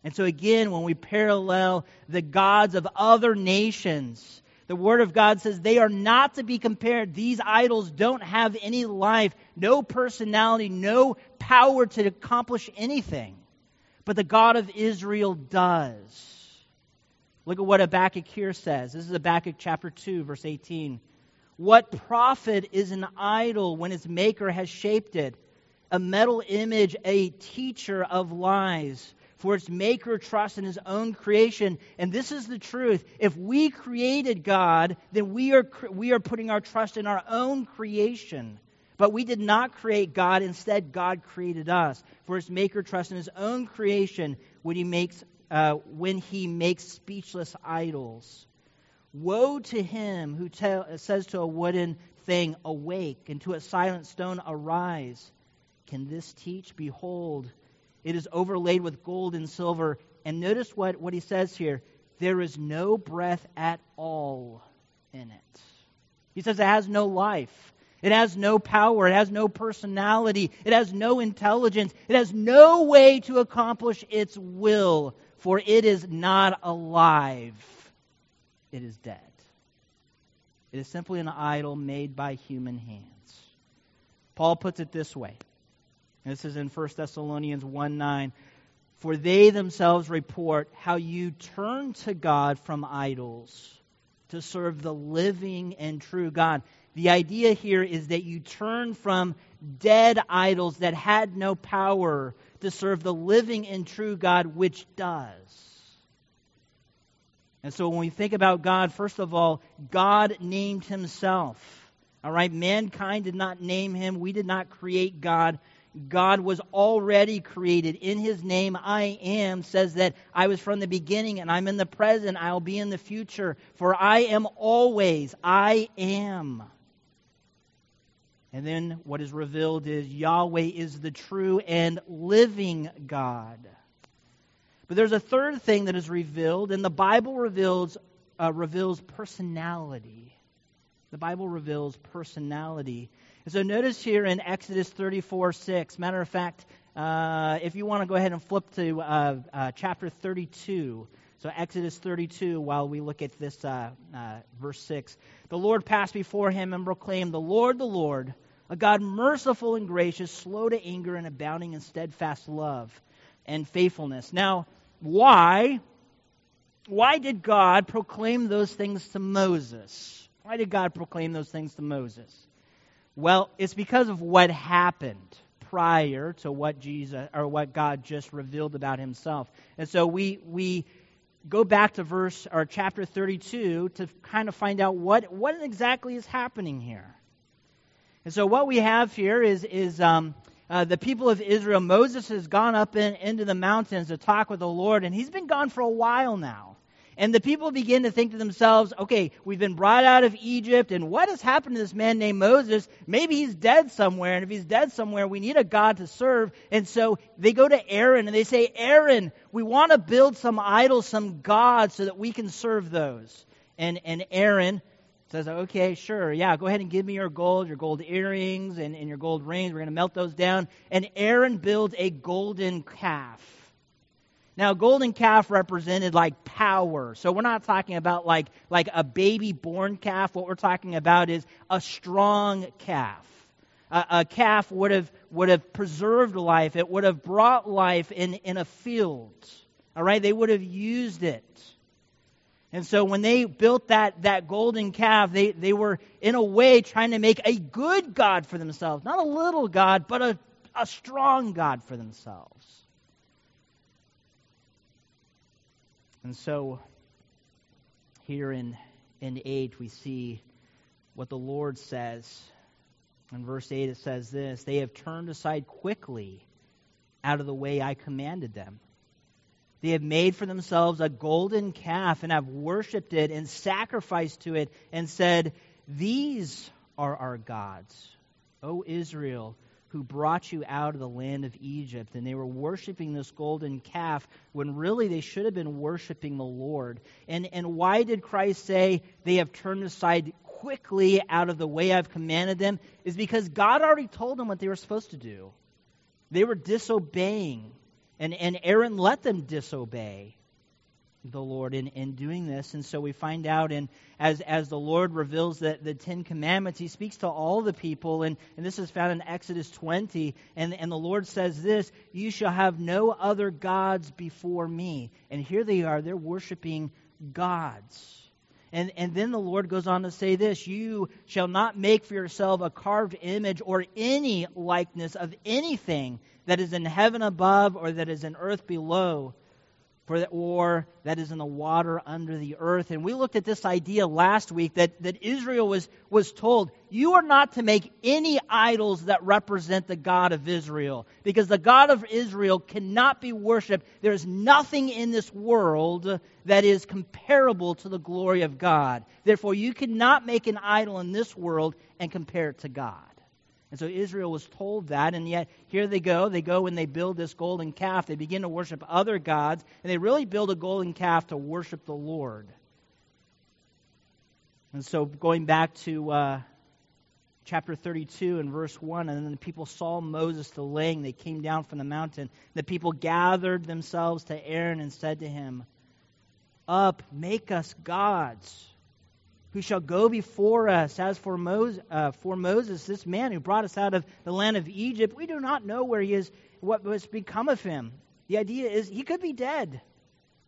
And 0.04 0.14
so, 0.14 0.26
again, 0.26 0.72
when 0.72 0.84
we 0.84 0.94
parallel 0.94 1.86
the 2.10 2.22
gods 2.22 2.76
of 2.76 2.86
other 2.98 3.34
nations, 3.34 4.42
the 4.68 4.76
Word 4.76 5.02
of 5.02 5.14
God 5.14 5.42
says 5.42 5.60
they 5.60 5.78
are 5.78 5.90
not 5.90 6.36
to 6.36 6.44
be 6.44 6.60
compared. 6.60 7.14
These 7.14 7.40
idols 7.44 7.90
don't 7.90 8.22
have 8.22 8.58
any 8.62 8.86
life, 8.86 9.34
no 9.56 9.82
personality, 9.82 10.68
no 10.68 11.16
power 11.40 11.86
to 11.86 12.06
accomplish 12.06 12.70
anything. 12.76 13.38
But 14.04 14.18
the 14.18 14.24
God 14.24 14.58
of 14.58 14.70
Israel 14.76 15.36
does. 15.36 16.34
Look 17.46 17.60
at 17.60 17.66
what 17.66 17.80
Habakkuk 17.80 18.28
here 18.28 18.52
says. 18.52 18.92
This 18.92 19.06
is 19.06 19.12
Habakkuk 19.12 19.56
chapter 19.58 19.90
2, 19.90 20.26
verse 20.26 20.44
18. 20.44 21.00
What 21.56 21.92
profit 22.08 22.70
is 22.74 22.92
an 22.92 23.08
idol 23.18 23.78
when 23.78 23.94
its 23.94 24.06
maker 24.06 24.50
has 24.50 24.70
shaped 24.70 25.16
it? 25.16 25.36
A 25.90 25.98
metal 25.98 26.44
image, 26.46 26.98
a 27.06 27.30
teacher 27.30 28.04
of 28.04 28.34
lies 28.34 29.14
for 29.38 29.56
its 29.56 29.70
maker 29.70 30.18
trusts 30.18 30.58
in 30.58 30.64
his 30.64 30.80
own 30.86 31.14
creation. 31.14 31.78
And 31.98 32.12
this 32.12 32.32
is 32.32 32.48
the 32.48 32.60
truth. 32.60 33.04
If 33.20 33.36
we 33.38 33.70
created 33.70 34.44
God, 34.44 34.98
then 35.12 35.34
we 35.34 35.54
are, 35.54 35.70
we 35.92 36.12
are 36.12 36.20
putting 36.20 36.50
our 36.50 36.62
trust 36.62 36.98
in 36.98 37.08
our 37.08 37.24
own 37.30 37.66
creation. 37.66 38.60
But 38.98 39.14
we 39.14 39.24
did 39.26 39.40
not 39.40 39.74
create 39.74 40.14
God. 40.14 40.42
Instead, 40.42 40.92
God 40.92 41.22
created 41.24 41.70
us. 41.70 42.04
For 42.26 42.38
its 42.38 42.50
maker 42.50 42.82
trusts 42.82 43.12
in 43.12 43.18
his 43.18 43.30
own 43.36 43.68
creation 43.68 44.38
when 44.64 44.76
he 44.76 44.84
makes, 44.84 45.24
uh, 45.52 45.74
when 45.74 46.18
he 46.18 46.48
makes 46.48 46.84
speechless 46.84 47.56
idols. 47.64 48.48
Woe 49.14 49.60
to 49.60 49.82
him 49.82 50.36
who 50.36 50.50
tell, 50.50 50.98
says 50.98 51.28
to 51.28 51.40
a 51.40 51.48
wooden 51.48 51.98
thing, 52.26 52.56
Awake, 52.66 53.30
and 53.30 53.40
to 53.42 53.54
a 53.54 53.62
silent 53.62 54.08
stone, 54.08 54.42
Arise. 54.46 55.32
Can 55.88 56.08
this 56.08 56.34
teach? 56.34 56.76
Behold, 56.76 57.50
it 58.08 58.16
is 58.16 58.26
overlaid 58.32 58.80
with 58.80 59.04
gold 59.04 59.36
and 59.36 59.50
silver. 59.50 60.00
And 60.24 60.40
notice 60.40 60.76
what, 60.78 60.96
what 60.96 61.14
he 61.14 61.20
says 61.20 61.54
here 61.58 61.84
there 62.20 62.40
is 62.40 62.58
no 62.58 62.98
breath 62.98 63.46
at 63.58 63.82
all 63.98 64.64
in 65.12 65.30
it. 65.30 65.62
He 66.34 66.42
says 66.42 66.58
it 66.58 66.64
has 66.64 66.88
no 66.88 67.08
life. 67.08 67.74
It 68.02 68.14
has 68.14 68.38
no 68.38 68.60
power. 68.60 69.08
It 69.08 69.14
has 69.14 69.30
no 69.30 69.50
personality. 69.50 70.52
It 70.64 70.72
has 70.72 70.94
no 70.94 71.20
intelligence. 71.20 71.94
It 72.08 72.16
has 72.16 72.32
no 72.32 72.84
way 72.84 73.20
to 73.22 73.40
accomplish 73.40 74.06
its 74.10 74.38
will, 74.38 75.14
for 75.40 75.60
it 75.60 75.84
is 75.84 76.08
not 76.08 76.60
alive. 76.64 77.56
It 78.72 78.84
is 78.84 78.98
dead. 79.00 79.20
It 80.72 80.80
is 80.80 80.88
simply 80.88 81.20
an 81.20 81.28
idol 81.28 81.76
made 81.76 82.16
by 82.16 82.36
human 82.36 82.78
hands. 82.78 83.42
Paul 84.34 84.56
puts 84.56 84.80
it 84.80 84.94
this 84.94 85.14
way 85.14 85.36
this 86.28 86.46
is 86.46 86.56
in 86.56 86.68
1 86.68 86.90
Thessalonians 86.96 87.64
1 87.64 87.98
9. 87.98 88.34
For 88.98 89.16
they 89.16 89.52
themselves 89.52 90.10
report 90.10 90.70
how 90.74 90.96
you 90.96 91.32
turn 91.32 91.94
to 91.94 92.14
God 92.14 92.60
from 92.60 92.84
idols 92.84 93.78
to 94.30 94.42
serve 94.42 94.82
the 94.82 94.94
living 94.94 95.76
and 95.76 96.02
true 96.02 96.32
God. 96.32 96.64
The 96.96 97.12
idea 97.12 97.54
here 97.54 97.84
is 97.84 98.08
that 98.08 98.24
you 98.24 98.40
turn 98.40 98.96
from 98.96 99.36
dead 99.78 100.20
idols 100.28 100.78
that 100.78 100.96
had 100.96 101.38
no 101.38 101.54
power 101.54 102.34
to 102.62 102.72
serve 102.72 103.04
the 103.04 103.14
living 103.14 103.68
and 103.68 103.86
true 103.86 104.18
God, 104.18 104.48
which 104.48 104.88
does. 104.96 105.68
And 107.62 107.74
so 107.74 107.90
when 107.90 108.00
we 108.00 108.10
think 108.10 108.34
about 108.34 108.64
God, 108.64 108.94
first 108.94 109.20
of 109.20 109.34
all, 109.34 109.62
God 109.92 110.38
named 110.40 110.86
himself. 110.86 111.58
All 112.24 112.32
right, 112.32 112.52
mankind 112.52 113.26
did 113.26 113.36
not 113.36 113.62
name 113.62 113.94
him. 113.94 114.20
We 114.20 114.32
did 114.32 114.46
not 114.46 114.70
create 114.70 115.22
God. 115.22 115.60
God 116.08 116.40
was 116.40 116.60
already 116.74 117.40
created. 117.40 117.96
In 117.96 118.18
his 118.18 118.44
name, 118.44 118.78
I 118.82 119.18
am 119.22 119.64
says 119.64 119.96
that 119.96 120.16
I 120.34 120.48
was 120.48 120.60
from 120.60 120.80
the 120.80 120.88
beginning 120.88 121.40
and 121.40 121.52
I'm 121.52 121.68
in 121.68 121.78
the 121.78 121.86
present. 121.86 122.38
I'll 122.38 122.60
be 122.60 122.78
in 122.78 122.90
the 122.90 122.98
future. 122.98 123.58
For 123.76 123.96
I 123.96 124.20
am 124.20 124.48
always, 124.56 125.36
I 125.44 125.90
am. 125.98 126.64
And 128.54 128.66
then 128.66 129.00
what 129.04 129.22
is 129.22 129.32
revealed 129.32 129.88
is 129.88 130.08
Yahweh 130.08 130.62
is 130.62 131.00
the 131.00 131.12
true 131.12 131.60
and 131.60 132.00
living 132.08 132.90
God. 133.06 133.60
But 134.88 134.96
there's 134.96 135.12
a 135.12 135.20
third 135.20 135.62
thing 135.62 135.86
that 135.86 135.96
is 135.96 136.10
revealed, 136.10 136.72
and 136.72 136.84
the 136.84 136.90
Bible 136.90 137.36
reveals, 137.36 137.98
uh, 138.40 138.54
reveals 138.54 139.02
personality. 139.02 140.34
The 141.12 141.18
Bible 141.18 141.50
reveals 141.50 141.98
personality. 141.98 143.10
And 143.48 143.54
so 143.54 143.64
notice 143.64 144.04
here 144.04 144.26
in 144.26 144.42
Exodus 144.42 144.90
34 144.90 145.54
6, 145.54 145.98
matter 146.00 146.20
of 146.20 146.28
fact, 146.28 146.66
uh, 146.98 147.60
if 147.62 147.78
you 147.78 147.86
want 147.86 148.02
to 148.02 148.06
go 148.06 148.16
ahead 148.16 148.34
and 148.34 148.44
flip 148.44 148.70
to 148.76 149.00
uh, 149.00 149.36
uh, 149.54 149.72
chapter 149.72 150.10
32. 150.10 151.08
So 151.38 151.50
Exodus 151.56 151.98
32, 151.98 152.60
while 152.60 152.90
we 152.90 153.00
look 153.00 153.22
at 153.22 153.40
this 153.40 153.64
uh, 153.64 153.92
uh, 154.14 154.40
verse 154.60 154.82
6. 154.82 155.16
The 155.48 155.58
Lord 155.58 155.86
passed 155.86 156.14
before 156.14 156.52
him 156.52 156.74
and 156.74 156.84
proclaimed, 156.84 157.34
The 157.34 157.40
Lord, 157.40 157.78
the 157.78 157.86
Lord, 157.86 158.34
a 158.70 158.76
God 158.76 159.02
merciful 159.02 159.76
and 159.76 159.88
gracious, 159.88 160.30
slow 160.30 160.68
to 160.68 160.86
anger 160.86 161.16
and 161.16 161.26
abounding 161.26 161.72
in 161.72 161.80
steadfast 161.80 162.50
love 162.50 162.92
and 163.46 163.66
faithfulness. 163.66 164.34
Now, 164.34 164.68
why? 165.00 165.80
Why 166.90 167.18
did 167.18 167.44
God 167.44 167.88
proclaim 167.88 168.50
those 168.50 168.74
things 168.74 169.08
to 169.14 169.20
Moses? 169.20 170.28
Why 170.44 170.58
did 170.58 170.70
God 170.70 170.94
proclaim 170.94 171.32
those 171.32 171.48
things 171.48 171.76
to 171.76 171.82
Moses? 171.82 172.48
Well, 173.18 173.50
it's 173.58 173.74
because 173.74 174.10
of 174.10 174.22
what 174.22 174.52
happened 174.52 175.36
prior 175.72 176.34
to 176.34 176.52
what 176.52 176.80
Jesus 176.80 177.28
or 177.34 177.48
what 177.48 177.74
God 177.74 178.04
just 178.04 178.32
revealed 178.32 178.76
about 178.76 179.00
himself. 179.00 179.52
And 179.76 179.90
so 179.90 180.06
we 180.06 180.40
we 180.46 180.86
go 181.50 181.64
back 181.64 181.96
to 181.96 182.04
verse 182.04 182.46
or 182.52 182.66
chapter 182.66 183.06
32 183.06 183.90
to 183.90 184.08
kind 184.22 184.48
of 184.48 184.54
find 184.54 184.80
out 184.80 184.96
what 184.96 185.34
what 185.34 185.56
exactly 185.64 186.16
is 186.16 186.28
happening 186.28 186.80
here. 186.80 187.16
And 188.24 188.32
so 188.32 188.46
what 188.46 188.68
we 188.68 188.78
have 188.78 189.12
here 189.16 189.42
is 189.42 189.64
is 189.64 190.00
um, 190.00 190.36
uh, 190.70 190.86
the 190.86 191.00
people 191.00 191.28
of 191.28 191.42
Israel. 191.42 191.80
Moses 191.80 192.30
has 192.30 192.46
gone 192.46 192.76
up 192.76 192.96
in, 192.96 193.16
into 193.16 193.46
the 193.46 193.56
mountains 193.56 194.10
to 194.10 194.18
talk 194.18 194.52
with 194.52 194.60
the 194.60 194.68
Lord, 194.68 195.04
and 195.04 195.16
he's 195.16 195.32
been 195.32 195.48
gone 195.48 195.72
for 195.72 195.82
a 195.82 195.90
while 195.90 196.38
now. 196.38 196.77
And 197.18 197.34
the 197.34 197.42
people 197.42 197.72
begin 197.72 198.04
to 198.04 198.12
think 198.12 198.32
to 198.32 198.38
themselves, 198.38 198.94
okay, 198.98 199.32
we've 199.44 199.58
been 199.58 199.74
brought 199.74 200.04
out 200.04 200.24
of 200.24 200.36
Egypt, 200.40 200.92
and 200.92 201.10
what 201.10 201.30
has 201.30 201.42
happened 201.42 201.76
to 201.76 201.82
this 201.82 201.94
man 201.94 202.20
named 202.20 202.38
Moses? 202.38 202.88
Maybe 203.08 203.38
he's 203.38 203.56
dead 203.56 203.92
somewhere, 203.92 204.36
and 204.36 204.44
if 204.44 204.50
he's 204.50 204.66
dead 204.66 204.92
somewhere, 204.92 205.28
we 205.28 205.40
need 205.40 205.58
a 205.58 205.64
God 205.64 205.98
to 205.98 206.06
serve. 206.06 206.52
And 206.72 206.88
so 206.88 207.18
they 207.38 207.54
go 207.54 207.68
to 207.68 207.90
Aaron 207.90 208.28
and 208.28 208.36
they 208.36 208.44
say, 208.44 208.72
Aaron, 208.76 209.32
we 209.52 209.64
want 209.64 209.92
to 209.92 209.98
build 209.98 210.38
some 210.38 210.60
idols, 210.60 211.08
some 211.08 211.42
gods, 211.42 211.96
so 211.96 212.06
that 212.06 212.20
we 212.20 212.32
can 212.32 212.50
serve 212.50 212.92
those. 212.92 213.46
And, 213.80 214.00
and 214.06 214.26
Aaron 214.30 214.84
says, 215.32 215.48
okay, 215.48 215.96
sure, 215.96 216.32
yeah, 216.32 216.56
go 216.56 216.68
ahead 216.68 216.82
and 216.82 216.90
give 216.90 217.06
me 217.06 217.14
your 217.14 217.30
gold, 217.30 217.68
your 217.68 217.78
gold 217.78 218.02
earrings, 218.06 218.78
and, 218.78 218.96
and 218.96 219.08
your 219.08 219.18
gold 219.18 219.46
rings. 219.46 219.74
We're 219.74 219.80
going 219.80 219.90
to 219.90 219.94
melt 219.94 220.14
those 220.14 220.34
down. 220.34 220.68
And 220.92 221.10
Aaron 221.16 221.58
builds 221.58 221.96
a 221.98 222.12
golden 222.12 222.84
calf. 222.84 223.42
Now, 224.58 224.74
golden 224.74 225.14
calf 225.14 225.52
represented 225.52 226.16
like 226.16 226.44
power. 226.44 227.14
So 227.14 227.32
we're 227.32 227.44
not 227.44 227.64
talking 227.64 227.96
about 227.96 228.26
like, 228.26 228.48
like 228.72 228.90
a 228.92 229.04
baby 229.04 229.54
born 229.54 229.98
calf. 229.98 230.34
What 230.34 230.48
we're 230.48 230.56
talking 230.56 230.96
about 230.96 231.30
is 231.30 231.46
a 231.70 231.80
strong 231.80 232.66
calf. 232.80 233.26
A, 233.92 234.06
a 234.10 234.26
calf 234.26 234.72
would 234.72 234.90
have, 234.90 235.12
would 235.30 235.50
have 235.50 235.72
preserved 235.74 236.36
life. 236.36 236.76
It 236.76 236.90
would 236.90 237.04
have 237.04 237.22
brought 237.22 237.70
life 237.70 238.12
in, 238.12 238.34
in 238.34 238.58
a 238.58 238.66
field. 238.66 239.48
All 239.96 240.02
right? 240.02 240.22
They 240.22 240.34
would 240.34 240.50
have 240.50 240.64
used 240.64 241.22
it. 241.22 241.44
And 242.74 242.84
so 242.84 243.04
when 243.04 243.22
they 243.22 243.46
built 243.46 243.90
that, 243.90 244.24
that 244.24 244.48
golden 244.48 244.92
calf, 244.92 245.32
they, 245.32 245.52
they 245.52 245.72
were 245.72 246.00
in 246.20 246.34
a 246.34 246.44
way 246.44 246.82
trying 246.82 247.12
to 247.12 247.20
make 247.20 247.42
a 247.46 247.58
good 247.58 248.16
God 248.16 248.48
for 248.48 248.58
themselves. 248.58 249.06
Not 249.06 249.20
a 249.20 249.28
little 249.28 249.68
God, 249.68 250.08
but 250.08 250.22
a, 250.24 250.40
a 250.76 250.88
strong 250.88 251.54
God 251.54 251.84
for 251.84 251.96
themselves. 251.96 252.87
And 256.28 256.36
so 256.36 256.82
here 258.24 258.52
in, 258.52 258.76
in 259.22 259.42
8, 259.46 259.80
we 259.80 259.88
see 259.88 260.44
what 261.16 261.30
the 261.30 261.38
Lord 261.38 261.78
says. 261.78 262.30
In 263.32 263.46
verse 263.46 263.72
8, 263.72 263.88
it 263.88 263.96
says 263.96 264.30
this 264.30 264.66
They 264.66 264.80
have 264.80 264.94
turned 264.94 265.30
aside 265.30 265.68
quickly 265.68 266.46
out 267.24 267.40
of 267.40 267.46
the 267.46 267.54
way 267.54 267.82
I 267.82 267.94
commanded 267.94 268.54
them. 268.54 268.82
They 269.80 269.92
have 269.92 270.02
made 270.02 270.36
for 270.36 270.46
themselves 270.46 271.00
a 271.00 271.08
golden 271.08 271.72
calf 271.72 272.24
and 272.24 272.34
have 272.34 272.50
worshipped 272.50 273.14
it 273.14 273.32
and 273.32 273.48
sacrificed 273.48 274.42
to 274.42 274.56
it 274.56 274.70
and 274.92 275.10
said, 275.10 275.54
These 275.88 276.70
are 276.98 277.16
our 277.16 277.38
gods, 277.38 278.10
O 278.62 278.84
Israel, 278.86 279.56
who 279.98 280.04
brought 280.04 280.52
you 280.52 280.64
out 280.68 280.94
of 280.94 281.00
the 281.00 281.10
land 281.10 281.44
of 281.44 281.56
Egypt. 281.60 282.14
And 282.14 282.26
they 282.26 282.36
were 282.36 282.46
worshiping 282.46 283.14
this 283.14 283.32
golden 283.32 283.80
calf 283.80 284.28
when 284.52 284.76
really 284.76 285.08
they 285.08 285.22
should 285.22 285.46
have 285.46 285.56
been 285.56 285.80
worshiping 285.80 286.38
the 286.38 286.44
Lord. 286.44 287.00
And, 287.28 287.50
and 287.52 287.76
why 287.76 288.04
did 288.04 288.22
Christ 288.22 288.64
say 288.66 289.02
they 289.24 289.38
have 289.38 289.52
turned 289.52 289.84
aside 289.84 290.34
quickly 290.44 291.20
out 291.28 291.50
of 291.50 291.58
the 291.58 291.68
way 291.68 291.92
I've 291.92 292.12
commanded 292.12 292.60
them? 292.60 292.80
Is 293.06 293.16
because 293.16 293.50
God 293.50 293.82
already 293.82 294.08
told 294.08 294.38
them 294.38 294.48
what 294.48 294.60
they 294.60 294.68
were 294.68 294.76
supposed 294.76 295.12
to 295.12 295.18
do. 295.18 295.52
They 296.30 296.44
were 296.44 296.54
disobeying. 296.54 297.72
And, 298.20 298.36
and 298.36 298.60
Aaron 298.62 298.98
let 298.98 299.24
them 299.24 299.46
disobey 299.46 300.38
the 301.32 301.42
Lord 301.42 301.74
in, 301.74 301.88
in 301.88 302.14
doing 302.14 302.48
this. 302.48 302.74
And 302.74 302.84
so 302.84 303.00
we 303.00 303.12
find 303.12 303.46
out 303.48 303.72
in 303.72 303.90
as 304.20 304.42
as 304.42 304.70
the 304.70 304.80
Lord 304.80 305.14
reveals 305.14 305.60
the, 305.60 305.78
the 305.82 305.94
Ten 305.94 306.24
Commandments, 306.24 306.80
he 306.80 306.88
speaks 306.88 307.18
to 307.18 307.28
all 307.28 307.62
the 307.62 307.74
people, 307.74 308.24
and, 308.24 308.38
and 308.56 308.66
this 308.66 308.80
is 308.80 308.90
found 308.90 309.12
in 309.12 309.22
Exodus 309.22 309.70
twenty, 309.70 310.36
and, 310.56 310.74
and 310.74 310.92
the 310.92 310.98
Lord 310.98 311.28
says 311.28 311.62
this, 311.62 311.92
You 312.12 312.32
shall 312.32 312.52
have 312.52 312.80
no 312.80 313.12
other 313.12 313.52
gods 313.52 314.10
before 314.12 314.68
me. 314.68 315.12
And 315.30 315.42
here 315.42 315.64
they 315.64 315.84
are, 315.84 316.02
they're 316.02 316.18
worshiping 316.18 316.92
gods. 317.34 318.24
And, 318.72 318.92
and 318.98 319.14
then 319.14 319.32
the 319.32 319.40
Lord 319.40 319.70
goes 319.70 319.88
on 319.88 320.04
to 320.04 320.12
say 320.12 320.36
this 320.36 320.68
You 320.68 321.10
shall 321.26 321.48
not 321.48 321.78
make 321.78 322.06
for 322.06 322.14
yourself 322.14 322.62
a 322.62 322.70
carved 322.70 323.16
image 323.22 323.62
or 323.64 323.86
any 323.96 324.48
likeness 324.56 325.16
of 325.16 325.34
anything 325.46 326.20
that 326.46 326.60
is 326.60 326.74
in 326.74 326.86
heaven 326.86 327.22
above 327.22 327.76
or 327.76 327.92
that 327.92 328.10
is 328.10 328.24
in 328.24 328.36
earth 328.36 328.68
below 328.68 329.34
for 330.08 330.22
the, 330.22 330.28
or 330.28 330.88
that 331.04 331.20
is 331.20 331.32
in 331.32 331.38
the 331.38 331.46
water 331.46 332.02
under 332.06 332.38
the 332.38 332.56
earth. 332.60 332.92
And 332.92 333.04
we 333.04 333.14
looked 333.14 333.36
at 333.36 333.44
this 333.44 333.66
idea 333.66 334.08
last 334.08 334.54
week 334.54 334.76
that, 334.76 335.04
that 335.04 335.22
Israel 335.22 335.68
was, 335.68 335.88
was 336.10 336.32
told, 336.32 336.72
you 336.90 337.16
are 337.16 337.22
not 337.22 337.54
to 337.54 337.62
make 337.62 337.92
any 338.04 338.40
idols 338.50 339.06
that 339.06 339.22
represent 339.24 339.86
the 339.86 339.98
God 339.98 340.32
of 340.32 340.48
Israel, 340.48 341.06
because 341.24 341.48
the 341.48 341.58
God 341.58 341.90
of 341.90 342.06
Israel 342.10 342.58
cannot 342.60 343.20
be 343.20 343.34
worshiped. 343.34 343.86
There 344.02 344.14
is 344.14 344.26
nothing 344.26 344.88
in 344.88 345.12
this 345.12 345.32
world 345.34 346.22
that 346.46 346.64
is 346.64 346.86
comparable 346.86 347.76
to 347.76 347.90
the 347.90 348.00
glory 348.00 348.44
of 348.44 348.58
God. 348.58 349.04
Therefore, 349.26 349.54
you 349.54 349.74
cannot 349.74 350.26
make 350.26 350.48
an 350.48 350.58
idol 350.58 351.02
in 351.02 351.12
this 351.12 351.36
world 351.36 351.76
and 352.00 352.10
compare 352.10 352.50
it 352.50 352.60
to 352.60 352.70
God. 352.70 352.96
And 353.70 353.80
so 353.80 353.86
Israel 353.86 354.32
was 354.32 354.46
told 354.46 354.88
that, 354.88 355.14
and 355.14 355.28
yet 355.28 355.50
here 355.68 355.88
they 355.88 356.00
go. 356.00 356.30
They 356.30 356.42
go 356.42 356.68
and 356.68 356.78
they 356.78 356.86
build 356.86 357.18
this 357.18 357.34
golden 357.34 357.74
calf. 357.74 358.06
They 358.06 358.16
begin 358.16 358.44
to 358.44 358.50
worship 358.50 358.84
other 358.88 359.20
gods, 359.20 359.64
and 359.84 359.92
they 359.92 359.98
really 359.98 360.26
build 360.26 360.52
a 360.52 360.56
golden 360.56 360.94
calf 360.94 361.28
to 361.28 361.38
worship 361.38 361.86
the 361.86 361.94
Lord. 361.94 362.48
And 364.72 364.86
so 364.86 365.06
going 365.06 365.46
back 365.46 365.74
to 365.76 366.12
uh, 366.12 366.42
chapter 367.44 367.76
32 367.76 368.40
and 368.40 368.52
verse 368.52 368.82
1, 368.82 369.10
and 369.10 369.26
then 369.26 369.32
the 369.32 369.38
people 369.38 369.66
saw 369.66 370.00
Moses 370.00 370.50
delaying. 370.52 371.02
They 371.02 371.12
came 371.12 371.42
down 371.42 371.66
from 371.66 371.78
the 371.78 371.84
mountain. 371.84 372.30
The 372.54 372.64
people 372.64 372.94
gathered 372.94 373.66
themselves 373.66 374.26
to 374.26 374.48
Aaron 374.48 374.80
and 374.80 374.94
said 374.94 375.20
to 375.20 375.28
him, 375.28 375.66
Up, 376.70 377.04
make 377.12 377.52
us 377.52 377.74
gods 377.84 378.66
who 379.58 379.62
shall 379.64 379.80
go 379.80 380.08
before 380.08 380.70
us. 380.70 381.00
As 381.00 381.18
for 381.18 381.36
Moses, 381.36 381.82
uh, 381.90 382.12
for 382.12 382.36
Moses, 382.36 382.86
this 382.86 383.08
man 383.08 383.32
who 383.32 383.40
brought 383.40 383.66
us 383.66 383.76
out 383.76 383.96
of 383.96 384.06
the 384.24 384.32
land 384.32 384.56
of 384.56 384.70
Egypt, 384.70 385.18
we 385.18 385.26
do 385.26 385.40
not 385.40 385.66
know 385.66 385.84
where 385.84 386.00
he 386.00 386.14
is, 386.14 386.30
what 386.60 386.86
has 386.86 387.08
become 387.08 387.50
of 387.50 387.60
him. 387.60 387.92
The 388.28 388.38
idea 388.38 388.70
is 388.70 388.88
he 388.88 389.02
could 389.02 389.20
be 389.20 389.34
dead. 389.34 389.82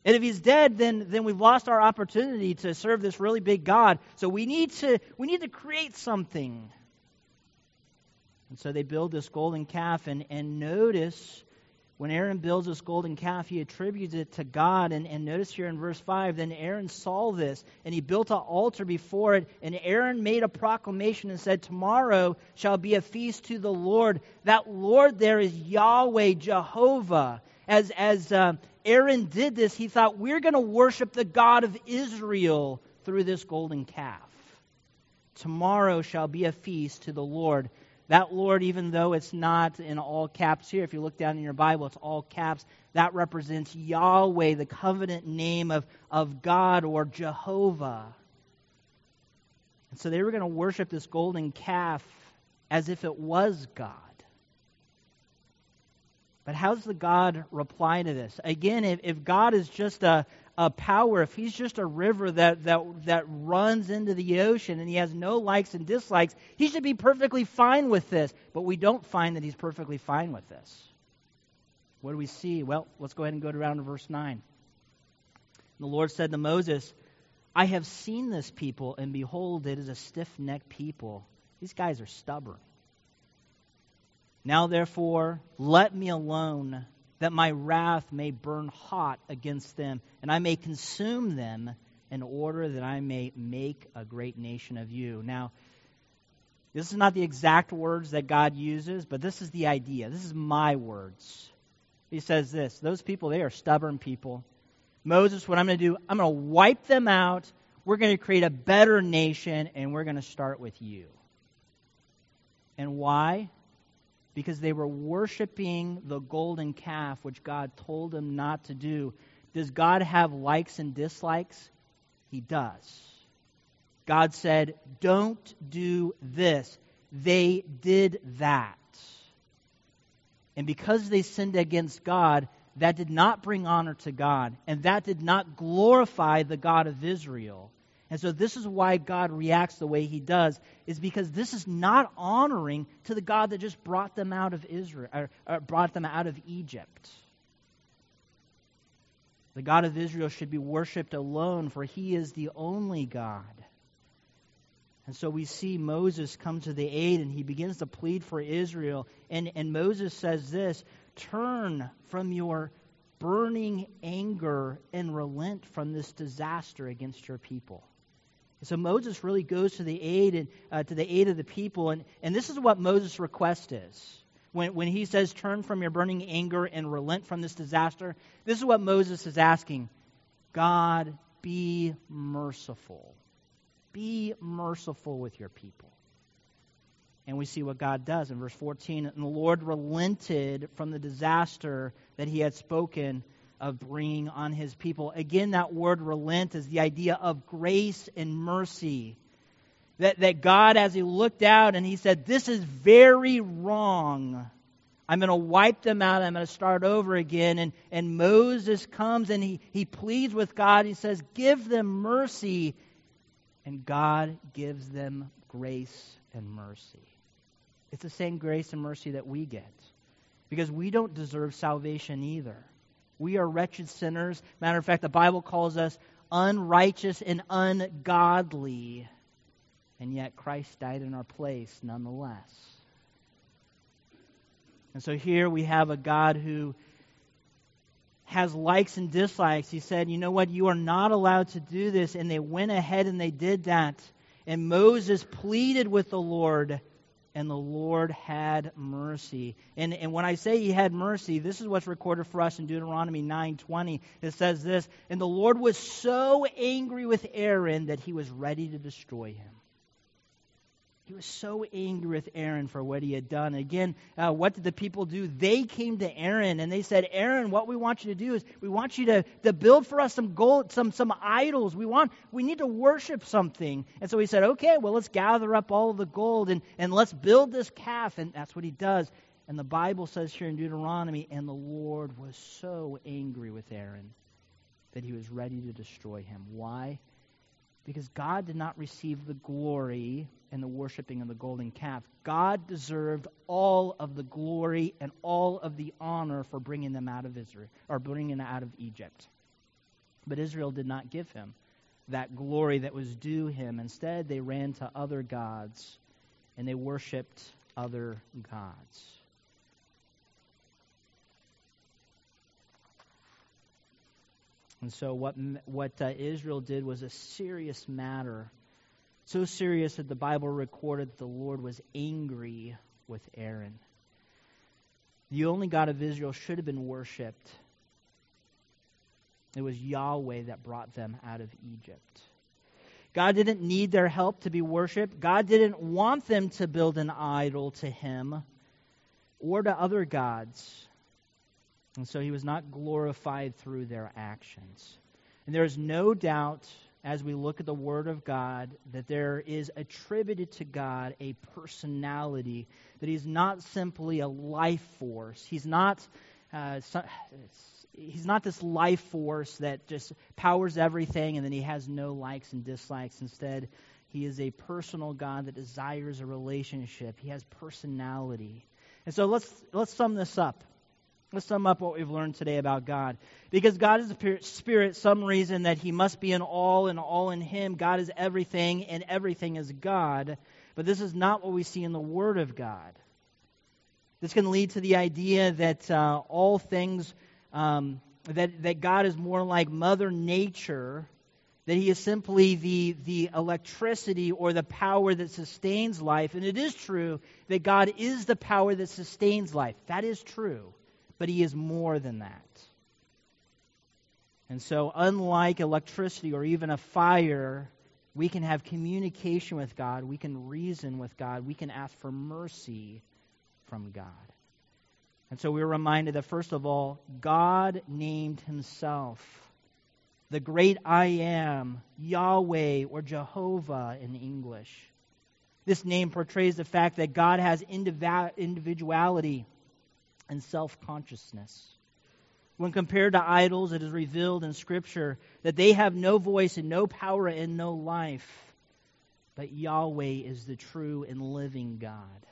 And 0.06 0.15
if 0.15 0.22
he's 0.22 0.39
dead, 0.39 0.78
then, 0.78 1.08
then 1.10 1.24
we've 1.24 1.41
lost 1.41 1.67
our 1.67 1.82
opportunity 1.82 2.54
to 2.54 2.76
serve 2.76 3.02
this 3.02 3.19
really 3.19 3.39
big 3.39 3.63
God. 3.63 3.98
So 4.17 4.30
we 4.30 4.45
need 4.45 4.74
to, 4.74 5.00
we 5.17 5.26
need 5.26 5.41
to 5.41 5.50
create 5.50 5.95
something. 5.95 6.72
And 8.52 8.60
so 8.60 8.72
they 8.72 8.84
build 8.84 9.12
this 9.12 9.28
golden 9.28 9.65
calf, 9.65 10.06
and, 10.06 10.24
and 10.30 10.60
notice 10.60 11.43
when 11.99 12.12
Aaron 12.12 12.38
builds 12.38 12.65
this 12.65 12.79
golden 12.79 13.17
calf, 13.17 13.49
he 13.49 13.59
attributes 13.59 14.13
it 14.13 14.31
to 14.31 14.45
God. 14.45 14.93
And, 14.93 15.05
and 15.05 15.25
notice 15.25 15.51
here 15.51 15.67
in 15.67 15.77
verse 15.77 15.99
5 15.99 16.38
then 16.38 16.53
Aaron 16.53 16.88
saw 16.88 17.33
this, 17.33 17.65
and 17.83 17.93
he 17.93 17.99
built 17.99 18.31
an 18.31 18.38
altar 18.38 18.85
before 18.85 19.35
it. 19.35 19.49
And 19.62 19.77
Aaron 19.83 20.23
made 20.23 20.43
a 20.43 20.47
proclamation 20.47 21.29
and 21.29 21.38
said, 21.38 21.62
Tomorrow 21.62 22.38
shall 22.55 22.77
be 22.77 22.95
a 22.95 23.01
feast 23.01 23.43
to 23.47 23.59
the 23.59 23.73
Lord. 23.73 24.21
That 24.45 24.69
Lord 24.69 25.19
there 25.19 25.41
is 25.41 25.53
Yahweh, 25.53 26.35
Jehovah. 26.35 27.41
As, 27.67 27.91
as 27.97 28.31
uh, 28.31 28.53
Aaron 28.85 29.25
did 29.25 29.57
this, 29.57 29.75
he 29.75 29.89
thought, 29.89 30.17
We're 30.17 30.39
going 30.39 30.53
to 30.53 30.62
worship 30.62 31.12
the 31.12 31.25
God 31.25 31.65
of 31.65 31.77
Israel 31.85 32.81
through 33.03 33.25
this 33.25 33.43
golden 33.43 33.83
calf. 33.83 34.21
Tomorrow 35.35 36.01
shall 36.01 36.29
be 36.29 36.45
a 36.45 36.53
feast 36.53 37.03
to 37.03 37.12
the 37.12 37.21
Lord. 37.21 37.69
That 38.10 38.34
Lord, 38.34 38.63
even 38.63 38.89
though 38.89 39.13
it's 39.13 39.34
not 39.34 39.80
in 39.80 40.00
all 40.00 40.28
caps 40.28 40.69
here, 40.69 40.84
if 40.84 40.93
you 40.93 41.02
look 41.02 41.17
down 41.17 41.38
in 41.38 41.43
your 41.43 41.54
Bible, 41.54 41.86
it's 41.86 41.95
all 41.98 42.24
caps. 42.24 42.65
That 42.93 43.13
represents 43.13 43.76
Yahweh, 43.76 44.56
the 44.56 44.65
covenant 44.65 45.28
name 45.28 45.69
of, 45.69 45.86
of 46.10 46.41
God 46.41 46.86
or 46.86 47.06
Jehovah. 47.06 48.15
And 49.91 50.00
so 50.00 50.10
they 50.10 50.24
were 50.24 50.32
going 50.32 50.41
to 50.41 50.48
worship 50.48 50.89
this 50.89 51.06
golden 51.06 51.52
calf 51.52 52.04
as 52.72 52.89
if 52.89 53.04
it 53.04 53.17
was 53.17 53.67
God. 53.76 53.93
But 56.45 56.56
how 56.56 56.74
does 56.74 56.84
the 56.84 56.95
God 56.95 57.45
reply 57.52 58.02
to 58.02 58.12
this? 58.12 58.39
Again, 58.43 58.86
if, 58.86 59.02
if 59.04 59.24
God 59.24 59.54
is 59.54 59.69
just 59.69 60.02
a, 60.02 60.26
a 60.60 60.69
power, 60.69 61.22
if 61.22 61.34
he's 61.36 61.54
just 61.54 61.78
a 61.78 61.86
river 61.86 62.30
that, 62.30 62.65
that, 62.65 63.06
that 63.06 63.24
runs 63.30 63.89
into 63.89 64.13
the 64.13 64.41
ocean 64.41 64.78
and 64.82 64.89
he 64.89 64.95
has 64.95 65.13
no 65.13 65.38
likes 65.38 65.74
and 65.74 65.86
dislikes, 65.86 66.36
he 66.58 66.67
should 66.67 66.84
be 66.84 66.93
perfectly 66.93 67.45
fine 67.45 67.89
with 67.89 68.10
this. 68.10 68.34
But 68.52 68.63
we 68.63 68.76
don't 68.76 69.06
find 69.06 69.38
that 69.38 69.43
he's 69.43 69.56
perfectly 69.56 69.98
fine 69.98 70.34
with 70.34 70.45
this. 70.50 70.84
What 72.02 72.12
do 72.12 72.17
we 72.17 72.26
see? 72.26 72.62
Well, 72.63 72.89
let's 73.00 73.13
go 73.13 73.24
ahead 73.24 73.34
and 73.34 73.41
go 73.41 73.50
around 73.50 73.78
to 73.78 73.84
verse 73.84 74.06
9. 74.10 74.41
The 75.80 75.88
Lord 75.88 76.12
said 76.12 76.32
to 76.32 76.38
Moses, 76.38 76.93
I 77.56 77.63
have 77.63 77.88
seen 77.88 78.30
this 78.30 78.52
people, 78.52 78.95
and 78.98 79.13
behold, 79.13 79.65
it 79.65 79.80
is 79.80 79.88
a 79.88 79.95
stiff 79.95 80.30
necked 80.38 80.67
people. 80.67 81.26
These 81.62 81.74
guys 81.74 82.02
are 82.02 82.06
stubborn. 82.06 82.60
Now, 84.43 84.67
therefore, 84.67 85.39
let 85.58 85.95
me 85.95 86.10
alone 86.10 86.86
that 87.19 87.34
my 87.34 87.51
wrath 87.51 88.12
may 88.12 88.32
burn 88.32 88.69
hot 88.69 89.19
against 89.29 89.77
them, 89.77 90.01
and 90.21 90.32
I 90.32 90.39
may 90.39 90.55
consume 90.55 91.36
them 91.36 91.71
in 92.12 92.23
order 92.23 92.67
that 92.69 92.84
I 92.84 92.99
may 93.01 93.32
make 93.36 93.88
a 93.95 94.05
great 94.05 94.38
nation 94.38 94.77
of 94.77 94.91
you. 94.91 95.21
Now, 95.23 95.51
this 96.73 96.91
is 96.91 96.97
not 96.97 97.13
the 97.13 97.23
exact 97.23 97.71
words 97.71 98.12
that 98.12 98.27
God 98.27 98.55
uses, 98.55 99.05
but 99.05 99.21
this 99.21 99.41
is 99.41 99.51
the 99.51 99.67
idea. 99.67 100.10
This 100.10 100.23
is 100.23 100.34
my 100.34 100.75
words. 100.75 101.49
He 102.10 102.19
says 102.19 102.51
this 102.51 102.79
Those 102.79 103.01
people, 103.01 103.29
they 103.29 103.41
are 103.41 103.49
stubborn 103.49 103.99
people. 103.99 104.43
Moses, 105.03 105.47
what 105.47 105.58
I'm 105.58 105.65
going 105.65 105.77
to 105.77 105.84
do, 105.84 105.97
I'm 106.08 106.17
going 106.17 106.34
to 106.34 106.41
wipe 106.41 106.86
them 106.88 107.08
out. 107.08 107.51
We're 107.86 107.97
going 107.97 108.15
to 108.15 108.23
create 108.23 108.43
a 108.43 108.49
better 108.49 109.01
nation, 109.01 109.69
and 109.73 109.93
we're 109.93 110.03
going 110.03 110.17
to 110.17 110.21
start 110.21 110.60
with 110.60 110.82
you. 110.82 111.05
And 112.77 112.97
why? 112.97 113.49
Because 114.39 114.62
they 114.62 114.71
were 114.71 114.88
worshiping 114.88 116.02
the 116.06 116.19
golden 116.19 116.71
calf, 116.71 117.19
which 117.23 117.43
God 117.43 117.75
told 117.75 118.12
them 118.12 118.38
not 118.38 118.63
to 118.65 118.73
do. 118.73 119.13
Does 119.54 119.69
God 119.69 120.02
have 120.02 120.32
likes 120.32 120.80
and 120.80 120.93
dislikes? 120.93 121.69
He 122.32 122.39
does. 122.39 123.02
God 124.06 124.34
said, 124.34 124.75
Don't 125.02 125.54
do 125.69 126.15
this. 126.21 126.78
They 127.12 127.65
did 127.82 128.21
that. 128.38 128.78
And 130.56 130.65
because 130.65 131.10
they 131.10 131.21
sinned 131.21 131.58
against 131.58 132.06
God, 132.06 132.47
that 132.78 132.95
did 132.95 133.10
not 133.10 133.43
bring 133.43 133.67
honor 133.67 133.95
to 134.06 134.13
God, 134.13 134.56
and 134.65 134.84
that 134.84 135.04
did 135.04 135.21
not 135.21 135.58
glorify 135.58 136.43
the 136.43 136.56
God 136.56 136.88
of 136.88 137.04
Israel. 137.04 137.73
And 138.10 138.19
so 138.19 138.32
this 138.32 138.58
is 138.58 138.67
why 138.67 138.98
God 138.98 139.32
reacts 139.32 139.76
the 139.76 139.88
way 139.88 140.06
he 140.06 140.19
does, 140.19 140.60
is 140.88 141.00
because 141.00 141.32
this 141.32 141.54
is 141.54 141.67
not 141.67 142.12
honoring 142.17 142.88
to 143.06 143.13
the 143.13 143.22
God 143.22 143.52
that 143.52 143.60
just 143.60 143.84
brought 143.84 144.15
them 144.15 144.34
out 144.34 144.54
of 144.54 144.65
Israel, 144.65 145.10
or, 145.13 145.30
or 145.48 145.60
brought 145.60 145.93
them 145.93 146.06
out 146.06 146.26
of 146.26 146.39
Egypt. 146.48 147.10
The 149.54 149.62
God 149.62 149.86
of 149.86 149.98
Israel 149.98 150.30
should 150.30 150.50
be 150.50 150.58
worshipped 150.58 151.13
alone, 151.13 151.69
for 151.69 151.84
he 151.84 152.15
is 152.15 152.32
the 152.32 152.50
only 152.56 153.06
God. 153.06 153.43
And 155.06 155.15
so 155.15 155.30
we 155.30 155.45
see 155.45 155.78
Moses 155.78 156.36
come 156.36 156.62
to 156.62 156.74
the 156.74 156.88
aid 156.88 157.19
and 157.19 157.32
he 157.32 157.41
begins 157.41 157.78
to 157.78 157.88
plead 157.88 158.24
for 158.24 158.39
Israel. 158.39 159.08
And, 159.30 159.52
and 159.56 159.74
Moses 159.74 160.13
says 160.13 160.52
this 160.52 160.84
Turn 161.15 161.89
from 162.10 162.32
your 162.32 162.72
burning 163.17 163.88
anger 164.04 164.80
and 164.93 165.15
relent 165.15 165.65
from 165.65 165.93
this 165.93 166.12
disaster 166.13 166.88
against 166.88 167.28
your 167.28 167.39
people. 167.39 167.88
So 168.63 168.76
Moses 168.76 169.24
really 169.24 169.43
goes 169.43 169.78
to 169.78 169.84
the 169.84 170.02
aid 170.02 170.36
and 170.36 170.48
uh, 170.72 170.84
to 170.84 170.95
the 170.95 171.10
aid 171.10 171.30
of 171.30 171.38
the 171.38 171.43
people, 171.43 171.91
and, 171.91 172.04
and 172.22 172.36
this 172.36 172.50
is 172.50 172.60
what 172.60 172.78
Moses' 172.78 173.19
request 173.19 173.72
is. 173.72 174.24
when, 174.52 174.74
when 174.74 174.88
he 174.88 175.06
says, 175.06 175.32
Turn 175.34 175.63
from 175.63 175.82
your 175.82 175.91
burning 175.91 176.26
anger 176.26 176.65
and 176.65 176.91
relent 176.91 177.26
from 177.26 177.41
this 177.41 177.56
disaster, 177.56 178.15
this 178.45 178.58
is 178.58 178.65
what 178.65 178.82
Moses 178.82 179.26
is 179.26 179.38
asking 179.38 179.89
God, 180.52 181.17
be 181.41 181.95
merciful. 182.10 183.15
Be 183.93 184.34
merciful 184.39 185.19
with 185.19 185.39
your 185.39 185.50
people. 185.50 185.91
And 187.28 187.38
we 187.38 187.45
see 187.45 187.63
what 187.63 187.78
God 187.78 188.06
does 188.06 188.32
in 188.32 188.39
verse 188.39 188.54
14. 188.54 189.06
And 189.06 189.24
the 189.24 189.28
Lord 189.28 189.63
relented 189.63 190.69
from 190.76 190.89
the 190.89 191.00
disaster 191.00 191.93
that 192.17 192.28
he 192.28 192.39
had 192.39 192.56
spoken 192.56 193.24
of 193.60 193.80
bringing 193.80 194.30
on 194.30 194.54
his 194.54 194.74
people. 194.74 195.12
Again, 195.15 195.52
that 195.52 195.74
word 195.74 196.02
relent 196.02 196.56
is 196.56 196.67
the 196.67 196.80
idea 196.80 197.17
of 197.19 197.45
grace 197.45 198.10
and 198.15 198.34
mercy. 198.34 199.17
That, 199.98 200.19
that 200.19 200.41
God, 200.41 200.78
as 200.78 200.93
he 200.93 201.04
looked 201.04 201.43
out 201.43 201.76
and 201.76 201.86
he 201.86 201.98
said, 201.98 202.26
This 202.26 202.48
is 202.48 202.63
very 202.63 203.41
wrong. 203.41 204.50
I'm 205.10 205.19
going 205.19 205.30
to 205.30 205.36
wipe 205.36 205.82
them 205.82 206.02
out. 206.02 206.22
I'm 206.22 206.34
going 206.34 206.45
to 206.45 206.52
start 206.52 206.84
over 206.84 207.15
again. 207.15 207.58
And, 207.58 207.74
and 207.91 208.15
Moses 208.15 208.86
comes 208.86 209.32
and 209.32 209.43
he, 209.43 209.60
he 209.72 209.84
pleads 209.84 210.34
with 210.34 210.56
God. 210.56 210.86
He 210.86 210.93
says, 210.93 211.22
Give 211.34 211.67
them 211.67 211.88
mercy. 211.88 212.76
And 213.65 213.86
God 213.86 214.38
gives 214.54 214.88
them 214.88 215.32
grace 215.48 216.15
and 216.34 216.48
mercy. 216.48 217.08
It's 217.91 218.04
the 218.04 218.10
same 218.10 218.38
grace 218.38 218.72
and 218.72 218.82
mercy 218.82 219.12
that 219.12 219.28
we 219.28 219.45
get 219.45 219.74
because 220.50 220.72
we 220.72 220.91
don't 220.91 221.13
deserve 221.13 221.56
salvation 221.56 222.24
either. 222.24 222.58
We 223.19 223.38
are 223.38 223.47
wretched 223.47 223.89
sinners. 223.89 224.41
Matter 224.62 224.77
of 224.77 224.86
fact, 224.86 225.01
the 225.01 225.10
Bible 225.10 225.41
calls 225.41 225.77
us 225.77 225.97
unrighteous 226.32 227.21
and 227.21 227.43
ungodly. 227.49 229.08
And 229.99 230.13
yet 230.13 230.38
Christ 230.38 230.79
died 230.79 231.01
in 231.01 231.13
our 231.13 231.25
place 231.25 231.77
nonetheless. 231.84 232.79
And 234.93 235.03
so 235.03 235.15
here 235.15 235.49
we 235.49 235.65
have 235.65 235.89
a 235.89 235.97
God 235.97 236.38
who 236.38 236.73
has 238.23 238.55
likes 238.55 238.97
and 238.97 239.12
dislikes. 239.12 239.69
He 239.69 239.82
said, 239.82 240.10
You 240.10 240.17
know 240.17 240.32
what? 240.32 240.49
You 240.49 240.67
are 240.67 240.75
not 240.75 241.12
allowed 241.12 241.49
to 241.49 241.60
do 241.60 241.91
this. 241.91 242.15
And 242.15 242.32
they 242.32 242.39
went 242.39 242.71
ahead 242.71 243.05
and 243.05 243.19
they 243.19 243.32
did 243.32 243.65
that. 243.65 244.01
And 244.47 244.69
Moses 244.69 245.23
pleaded 245.23 245.88
with 245.88 246.10
the 246.10 246.21
Lord, 246.21 246.79
and 247.35 247.49
the 247.49 247.57
Lord 247.57 248.11
had 248.11 248.71
mercy. 248.75 249.55
And, 249.77 249.93
and 249.93 250.11
when 250.11 250.25
I 250.25 250.35
say 250.35 250.59
he 250.59 250.71
had 250.71 250.93
mercy, 250.93 251.39
this 251.39 251.61
is 251.61 251.67
what's 251.67 251.87
recorded 251.87 252.27
for 252.27 252.41
us 252.41 252.59
in 252.59 252.65
Deuteronomy 252.65 253.21
9:20. 253.21 254.01
It 254.21 254.33
says 254.33 254.63
this, 254.63 254.87
and 255.09 255.21
the 255.21 255.27
Lord 255.27 255.59
was 255.59 255.77
so 255.77 256.45
angry 256.45 257.05
with 257.05 257.25
Aaron 257.33 257.87
that 257.87 257.99
he 257.99 258.13
was 258.13 258.29
ready 258.29 258.69
to 258.69 258.79
destroy 258.79 259.33
him. 259.33 259.59
He 261.10 261.15
was 261.15 261.26
so 261.26 261.65
angry 261.74 262.17
with 262.17 262.30
Aaron 262.36 262.67
for 262.67 262.84
what 262.84 263.02
he 263.02 263.13
had 263.13 263.28
done. 263.28 263.56
Again, 263.56 263.95
uh, 264.15 264.32
what 264.32 264.54
did 264.54 264.63
the 264.63 264.72
people 264.72 265.06
do? 265.06 265.26
They 265.26 265.63
came 265.63 265.98
to 265.98 266.15
Aaron 266.15 266.60
and 266.60 266.72
they 266.72 266.84
said, 266.84 267.08
Aaron, 267.10 267.50
what 267.50 267.67
we 267.67 267.76
want 267.76 268.06
you 268.06 268.13
to 268.13 268.15
do 268.15 268.36
is 268.36 268.45
we 268.62 268.69
want 268.69 268.95
you 269.00 269.08
to, 269.08 269.24
to 269.41 269.52
build 269.52 269.88
for 269.88 270.00
us 270.02 270.13
some 270.13 270.36
gold, 270.36 270.72
some, 270.72 270.91
some 270.91 271.12
idols. 271.19 271.76
We 271.76 271.88
want, 271.88 272.12
we 272.32 272.43
need 272.43 272.60
to 272.60 272.67
worship 272.67 273.26
something. 273.26 273.88
And 274.00 274.12
so 274.12 274.19
he 274.19 274.28
said, 274.28 274.43
okay, 274.43 274.78
well, 274.80 274.93
let's 274.93 275.08
gather 275.08 275.56
up 275.56 275.72
all 275.72 275.93
the 275.93 276.06
gold 276.06 276.52
and, 276.52 276.62
and 276.78 276.93
let's 276.93 277.12
build 277.12 277.52
this 277.52 277.72
calf. 277.72 278.19
And 278.19 278.32
that's 278.32 278.56
what 278.56 278.63
he 278.63 278.69
does. 278.69 279.10
And 279.48 279.58
the 279.58 279.63
Bible 279.63 280.06
says 280.06 280.32
here 280.32 280.48
in 280.48 280.58
Deuteronomy, 280.58 281.28
and 281.32 281.48
the 281.48 281.54
Lord 281.54 282.19
was 282.19 282.38
so 282.62 283.00
angry 283.04 283.50
with 283.50 283.65
Aaron 283.72 284.13
that 284.91 285.04
he 285.04 285.12
was 285.12 285.28
ready 285.32 285.60
to 285.60 285.74
destroy 285.74 286.22
him. 286.22 286.45
Why? 286.52 287.00
Because 287.89 288.10
God 288.10 288.45
did 288.45 288.56
not 288.56 288.78
receive 288.78 289.25
the 289.25 289.34
glory 289.34 290.28
and 290.52 290.62
the 290.62 290.67
worshiping 290.67 291.23
of 291.23 291.28
the 291.28 291.34
golden 291.34 291.71
calf. 291.71 292.04
God 292.23 292.67
deserved 292.67 293.25
all 293.47 293.95
of 293.99 294.13
the 294.13 294.21
glory 294.21 294.93
and 295.02 295.12
all 295.23 295.58
of 295.62 295.75
the 295.75 295.91
honor 295.99 296.43
for 296.43 296.60
bringing 296.60 296.93
them 296.93 297.08
out 297.08 297.25
of 297.25 297.36
Israel 297.36 297.67
or 297.88 297.97
bringing 297.97 298.38
them 298.38 298.45
out 298.45 298.62
of 298.62 298.69
Egypt. 298.78 299.28
But 300.28 300.38
Israel 300.38 300.69
did 300.69 300.86
not 300.86 301.10
give 301.10 301.32
him 301.32 301.56
that 302.10 302.36
glory 302.36 302.78
that 302.78 302.93
was 302.93 303.15
due 303.15 303.47
him. 303.47 303.80
Instead, 303.80 304.28
they 304.28 304.39
ran 304.39 304.73
to 304.73 304.91
other 304.93 305.23
gods 305.23 305.97
and 306.60 306.67
they 306.67 306.75
worshiped 306.75 307.54
other 307.75 308.21
gods. 308.52 309.18
And 314.81 314.93
so, 314.93 315.13
what, 315.13 315.35
what 315.65 316.01
uh, 316.01 316.11
Israel 316.17 316.61
did 316.61 316.85
was 316.85 317.03
a 317.03 317.09
serious 317.09 317.87
matter 317.87 318.51
so 319.29 319.45
serious 319.45 319.93
that 319.97 320.07
the 320.07 320.15
Bible 320.15 320.49
recorded 320.49 321.09
that 321.09 321.19
the 321.19 321.27
Lord 321.27 321.61
was 321.61 321.79
angry 321.93 322.75
with 323.07 323.21
Aaron. 323.37 323.77
The 325.29 325.45
only 325.45 325.67
God 325.67 325.87
of 325.87 326.01
Israel 326.01 326.31
should 326.31 326.57
have 326.57 326.65
been 326.65 326.87
worshiped. 326.87 327.47
It 329.55 329.61
was 329.61 329.79
Yahweh 329.79 330.43
that 330.47 330.63
brought 330.63 330.95
them 330.95 331.15
out 331.23 331.41
of 331.41 331.49
Egypt. 331.63 332.21
God 333.13 333.35
didn't 333.35 333.61
need 333.61 333.91
their 333.91 334.07
help 334.07 334.41
to 334.41 334.49
be 334.49 334.63
worshiped. 334.63 335.19
God 335.19 335.47
didn't 335.47 335.79
want 335.79 336.25
them 336.25 336.49
to 336.51 336.67
build 336.67 336.97
an 336.97 337.11
idol 337.11 337.69
to 337.71 337.87
him 337.87 338.41
or 339.37 339.61
to 339.61 339.71
other 339.71 340.05
gods. 340.05 340.87
And 341.97 342.08
so 342.08 342.19
he 342.19 342.32
was 342.32 342.43
not 342.43 342.71
glorified 342.71 343.56
through 343.58 343.86
their 343.86 344.12
actions. 344.15 344.97
And 345.45 345.56
there 345.56 345.63
is 345.63 345.78
no 345.78 346.13
doubt 346.13 346.67
as 347.04 347.23
we 347.23 347.34
look 347.34 347.60
at 347.60 347.65
the 347.65 347.73
Word 347.73 348.08
of 348.08 348.23
God 348.23 348.71
that 348.91 349.08
there 349.08 349.39
is 349.39 349.71
attributed 349.75 350.52
to 350.54 350.65
God 350.65 351.15
a 351.19 351.34
personality, 351.56 352.67
that 352.99 353.10
He's 353.10 353.25
not 353.25 353.63
simply 353.63 354.19
a 354.19 354.28
life 354.28 354.86
force. 354.99 355.43
He's 355.45 355.65
not. 355.65 356.06
Uh, 356.52 356.82
he's 357.93 358.25
not 358.25 358.43
this 358.43 358.63
life 358.63 359.02
force 359.12 359.56
that 359.58 359.88
just 359.88 360.13
powers 360.36 360.78
everything 360.78 361.38
and 361.38 361.45
then 361.45 361.52
he 361.52 361.62
has 361.62 361.88
no 361.88 362.13
likes 362.13 362.54
and 362.54 362.63
dislikes. 362.63 363.21
Instead, 363.21 363.69
he 364.08 364.25
is 364.25 364.39
a 364.39 364.49
personal 364.49 365.13
God 365.13 365.45
that 365.45 365.54
desires 365.54 366.19
a 366.19 366.25
relationship. 366.25 367.19
He 367.19 367.30
has 367.30 367.43
personality. 367.60 368.65
And 369.06 369.13
so 369.13 369.25
let's 369.25 369.52
let's 369.73 369.93
sum 369.93 370.15
this 370.15 370.38
up. 370.38 370.63
Let's 371.31 371.45
sum 371.45 371.67
up 371.67 371.79
what 371.79 371.93
we've 371.93 372.09
learned 372.09 372.35
today 372.35 372.57
about 372.57 372.85
God. 372.85 373.15
Because 373.51 373.77
God 373.77 373.99
is 373.99 374.09
a 374.09 374.41
spirit, 374.41 374.95
some 374.95 375.23
reason 375.23 375.63
that 375.63 375.77
he 375.77 375.91
must 375.91 376.19
be 376.19 376.31
in 376.31 376.41
all 376.41 376.87
and 376.87 376.97
all 376.97 377.29
in 377.29 377.39
him. 377.39 377.75
God 377.75 377.99
is 377.99 378.09
everything 378.17 378.85
and 378.85 379.05
everything 379.07 379.55
is 379.55 379.71
God. 379.71 380.39
But 380.73 380.87
this 380.87 381.01
is 381.01 381.13
not 381.13 381.43
what 381.43 381.53
we 381.53 381.61
see 381.61 381.83
in 381.83 381.91
the 381.91 381.99
Word 381.99 382.39
of 382.39 382.55
God. 382.55 382.97
This 384.21 384.33
can 384.33 384.49
lead 384.49 384.71
to 384.71 384.81
the 384.81 384.95
idea 384.95 385.51
that 385.51 385.91
uh, 385.91 386.23
all 386.27 386.57
things, 386.57 387.13
um, 387.53 388.01
that, 388.23 388.63
that 388.63 388.81
God 388.81 389.05
is 389.05 389.15
more 389.15 389.43
like 389.43 389.69
Mother 389.69 390.09
Nature, 390.09 391.07
that 391.67 391.75
he 391.75 391.91
is 391.91 391.99
simply 391.99 392.55
the, 392.55 392.97
the 393.05 393.29
electricity 393.35 394.31
or 394.31 394.51
the 394.51 394.63
power 394.63 395.13
that 395.13 395.29
sustains 395.29 396.01
life. 396.01 396.33
And 396.33 396.43
it 396.43 396.57
is 396.57 396.73
true 396.73 397.19
that 397.49 397.61
God 397.61 397.93
is 397.97 398.25
the 398.25 398.35
power 398.35 398.73
that 398.73 398.89
sustains 398.89 399.53
life. 399.53 399.75
That 399.85 400.03
is 400.03 400.23
true 400.23 400.73
but 401.19 401.29
he 401.29 401.43
is 401.43 401.53
more 401.53 401.99
than 401.99 402.19
that. 402.19 402.62
And 404.49 404.62
so, 404.62 404.91
unlike 404.95 405.60
electricity 405.60 406.34
or 406.34 406.43
even 406.43 406.71
a 406.71 406.77
fire, 406.77 407.69
we 408.15 408.29
can 408.29 408.41
have 408.41 408.63
communication 408.63 409.58
with 409.58 409.75
God, 409.75 410.03
we 410.03 410.17
can 410.17 410.47
reason 410.47 410.97
with 410.97 411.15
God, 411.17 411.45
we 411.45 411.53
can 411.53 411.69
ask 411.69 411.95
for 411.99 412.12
mercy 412.12 413.03
from 413.67 413.91
God. 413.91 414.05
And 415.29 415.39
so 415.39 415.51
we're 415.51 415.67
reminded 415.67 416.15
that, 416.15 416.23
first 416.23 416.53
of 416.53 416.65
all, 416.65 416.99
God 417.21 417.84
named 417.88 418.41
himself 418.41 419.23
the 420.32 420.39
great 420.39 420.77
I 420.84 421.05
am, 421.05 421.82
Yahweh 421.97 422.86
or 422.86 423.03
Jehovah 423.03 423.97
in 424.01 424.15
English. 424.15 424.89
This 425.65 425.86
name 425.86 426.10
portrays 426.10 426.55
the 426.55 426.65
fact 426.65 426.95
that 426.97 427.13
God 427.13 427.39
has 427.39 427.62
individuality 427.62 429.45
and 430.29 430.41
self 430.43 430.79
consciousness. 430.81 431.67
When 432.57 432.71
compared 432.71 433.13
to 433.13 433.23
idols, 433.29 433.71
it 433.71 433.81
is 433.81 433.91
revealed 433.91 434.43
in 434.43 434.53
Scripture 434.53 435.17
that 435.43 435.55
they 435.55 435.71
have 435.71 435.95
no 435.95 436.17
voice 436.17 436.57
and 436.57 436.67
no 436.67 436.87
power 436.87 437.27
and 437.27 437.55
no 437.55 437.73
life. 437.73 438.27
But 439.35 439.53
Yahweh 439.53 440.25
is 440.25 440.45
the 440.45 440.57
true 440.57 441.05
and 441.07 441.21
living 441.21 441.77
God. 441.77 442.25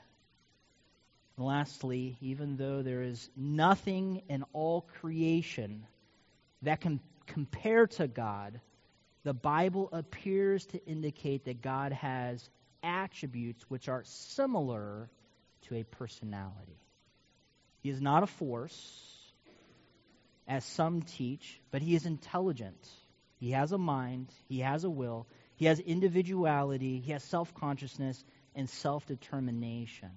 And 1.36 1.46
lastly, 1.46 2.18
even 2.20 2.56
though 2.56 2.82
there 2.82 3.02
is 3.02 3.30
nothing 3.36 4.22
in 4.28 4.44
all 4.52 4.82
creation 5.00 5.86
that 6.62 6.82
can 6.82 7.00
compare 7.26 7.86
to 7.86 8.06
God, 8.06 8.60
the 9.24 9.32
Bible 9.32 9.88
appears 9.92 10.66
to 10.66 10.84
indicate 10.84 11.46
that 11.46 11.62
God 11.62 11.92
has 11.92 12.48
attributes 12.82 13.62
which 13.70 13.88
are 13.88 14.02
similar 14.04 15.08
to 15.62 15.76
a 15.76 15.84
personality. 15.84 16.78
He 17.80 17.90
is 17.90 18.00
not 18.00 18.22
a 18.22 18.26
force, 18.26 19.32
as 20.46 20.64
some 20.64 21.02
teach, 21.02 21.60
but 21.70 21.82
he 21.82 21.94
is 21.94 22.06
intelligent. 22.06 22.88
He 23.38 23.52
has 23.52 23.72
a 23.72 23.78
mind, 23.78 24.28
he 24.48 24.60
has 24.60 24.84
a 24.84 24.90
will, 24.90 25.26
he 25.56 25.66
has 25.66 25.78
individuality, 25.78 27.00
he 27.00 27.12
has 27.12 27.22
self 27.22 27.54
consciousness, 27.54 28.24
and 28.54 28.68
self 28.68 29.06
determination. 29.06 30.10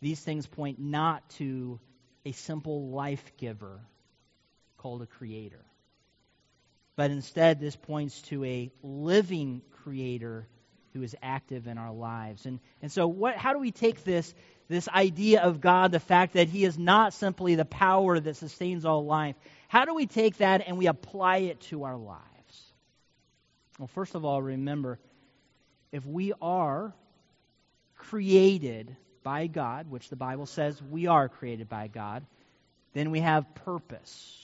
These 0.00 0.20
things 0.20 0.46
point 0.46 0.78
not 0.78 1.28
to 1.30 1.78
a 2.24 2.32
simple 2.32 2.88
life 2.90 3.32
giver 3.36 3.80
called 4.76 5.02
a 5.02 5.06
creator, 5.06 5.64
but 6.96 7.10
instead 7.10 7.60
this 7.60 7.76
points 7.76 8.20
to 8.22 8.44
a 8.44 8.70
living 8.82 9.62
creator 9.84 10.46
who 10.92 11.02
is 11.02 11.16
active 11.22 11.66
in 11.66 11.78
our 11.78 11.92
lives. 11.92 12.46
And, 12.46 12.60
and 12.82 12.90
so, 12.90 13.06
what, 13.06 13.36
how 13.36 13.52
do 13.52 13.58
we 13.58 13.70
take 13.70 14.04
this, 14.04 14.34
this 14.68 14.88
idea 14.88 15.42
of 15.42 15.60
God, 15.60 15.92
the 15.92 16.00
fact 16.00 16.34
that 16.34 16.48
He 16.48 16.64
is 16.64 16.78
not 16.78 17.14
simply 17.14 17.54
the 17.54 17.64
power 17.64 18.18
that 18.18 18.36
sustains 18.36 18.84
all 18.84 19.04
life? 19.04 19.36
How 19.68 19.84
do 19.84 19.94
we 19.94 20.06
take 20.06 20.38
that 20.38 20.66
and 20.66 20.78
we 20.78 20.86
apply 20.86 21.38
it 21.38 21.60
to 21.62 21.84
our 21.84 21.96
lives? 21.96 22.20
Well, 23.78 23.88
first 23.88 24.14
of 24.14 24.24
all, 24.24 24.42
remember 24.42 24.98
if 25.92 26.04
we 26.04 26.32
are 26.40 26.92
created 27.96 28.96
by 29.22 29.46
God, 29.46 29.90
which 29.90 30.08
the 30.08 30.16
Bible 30.16 30.46
says 30.46 30.82
we 30.82 31.06
are 31.06 31.28
created 31.28 31.68
by 31.68 31.88
God, 31.88 32.24
then 32.94 33.10
we 33.10 33.20
have 33.20 33.54
purpose. 33.54 34.36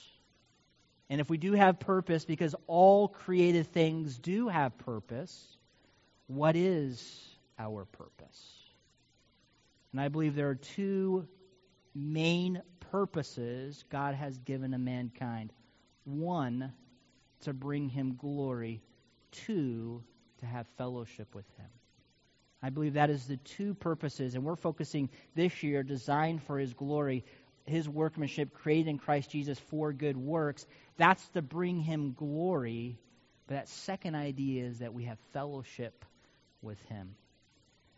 And 1.09 1.21
if 1.21 1.29
we 1.29 1.37
do 1.37 1.53
have 1.53 1.79
purpose, 1.79 2.25
because 2.25 2.55
all 2.67 3.07
created 3.07 3.67
things 3.67 4.17
do 4.17 4.47
have 4.49 4.77
purpose, 4.79 5.56
what 6.27 6.55
is 6.55 7.25
our 7.57 7.85
purpose? 7.85 8.63
And 9.91 10.01
I 10.01 10.09
believe 10.09 10.35
there 10.35 10.49
are 10.49 10.55
two 10.55 11.27
main 11.95 12.61
purposes 12.91 13.83
God 13.89 14.15
has 14.15 14.37
given 14.39 14.71
to 14.71 14.77
mankind 14.77 15.51
one, 16.03 16.71
to 17.41 17.53
bring 17.53 17.89
him 17.89 18.15
glory, 18.15 18.81
two, 19.31 20.03
to 20.39 20.45
have 20.45 20.67
fellowship 20.77 21.33
with 21.33 21.45
him. 21.57 21.67
I 22.61 22.69
believe 22.69 22.93
that 22.93 23.09
is 23.09 23.25
the 23.25 23.37
two 23.37 23.73
purposes, 23.75 24.35
and 24.35 24.43
we're 24.43 24.55
focusing 24.55 25.09
this 25.35 25.61
year, 25.61 25.83
designed 25.83 26.43
for 26.43 26.57
His 26.57 26.73
glory, 26.73 27.23
His 27.65 27.87
workmanship 27.87 28.53
created 28.53 28.89
in 28.89 28.97
Christ 28.97 29.29
Jesus 29.29 29.59
for 29.59 29.93
good 29.93 30.17
works. 30.17 30.65
That's 30.97 31.25
to 31.29 31.41
bring 31.41 31.79
Him 31.79 32.13
glory. 32.13 32.97
But 33.47 33.55
that 33.55 33.69
second 33.69 34.15
idea 34.15 34.65
is 34.65 34.79
that 34.79 34.93
we 34.93 35.03
have 35.03 35.19
fellowship 35.33 36.03
with 36.61 36.79
Him. 36.83 37.15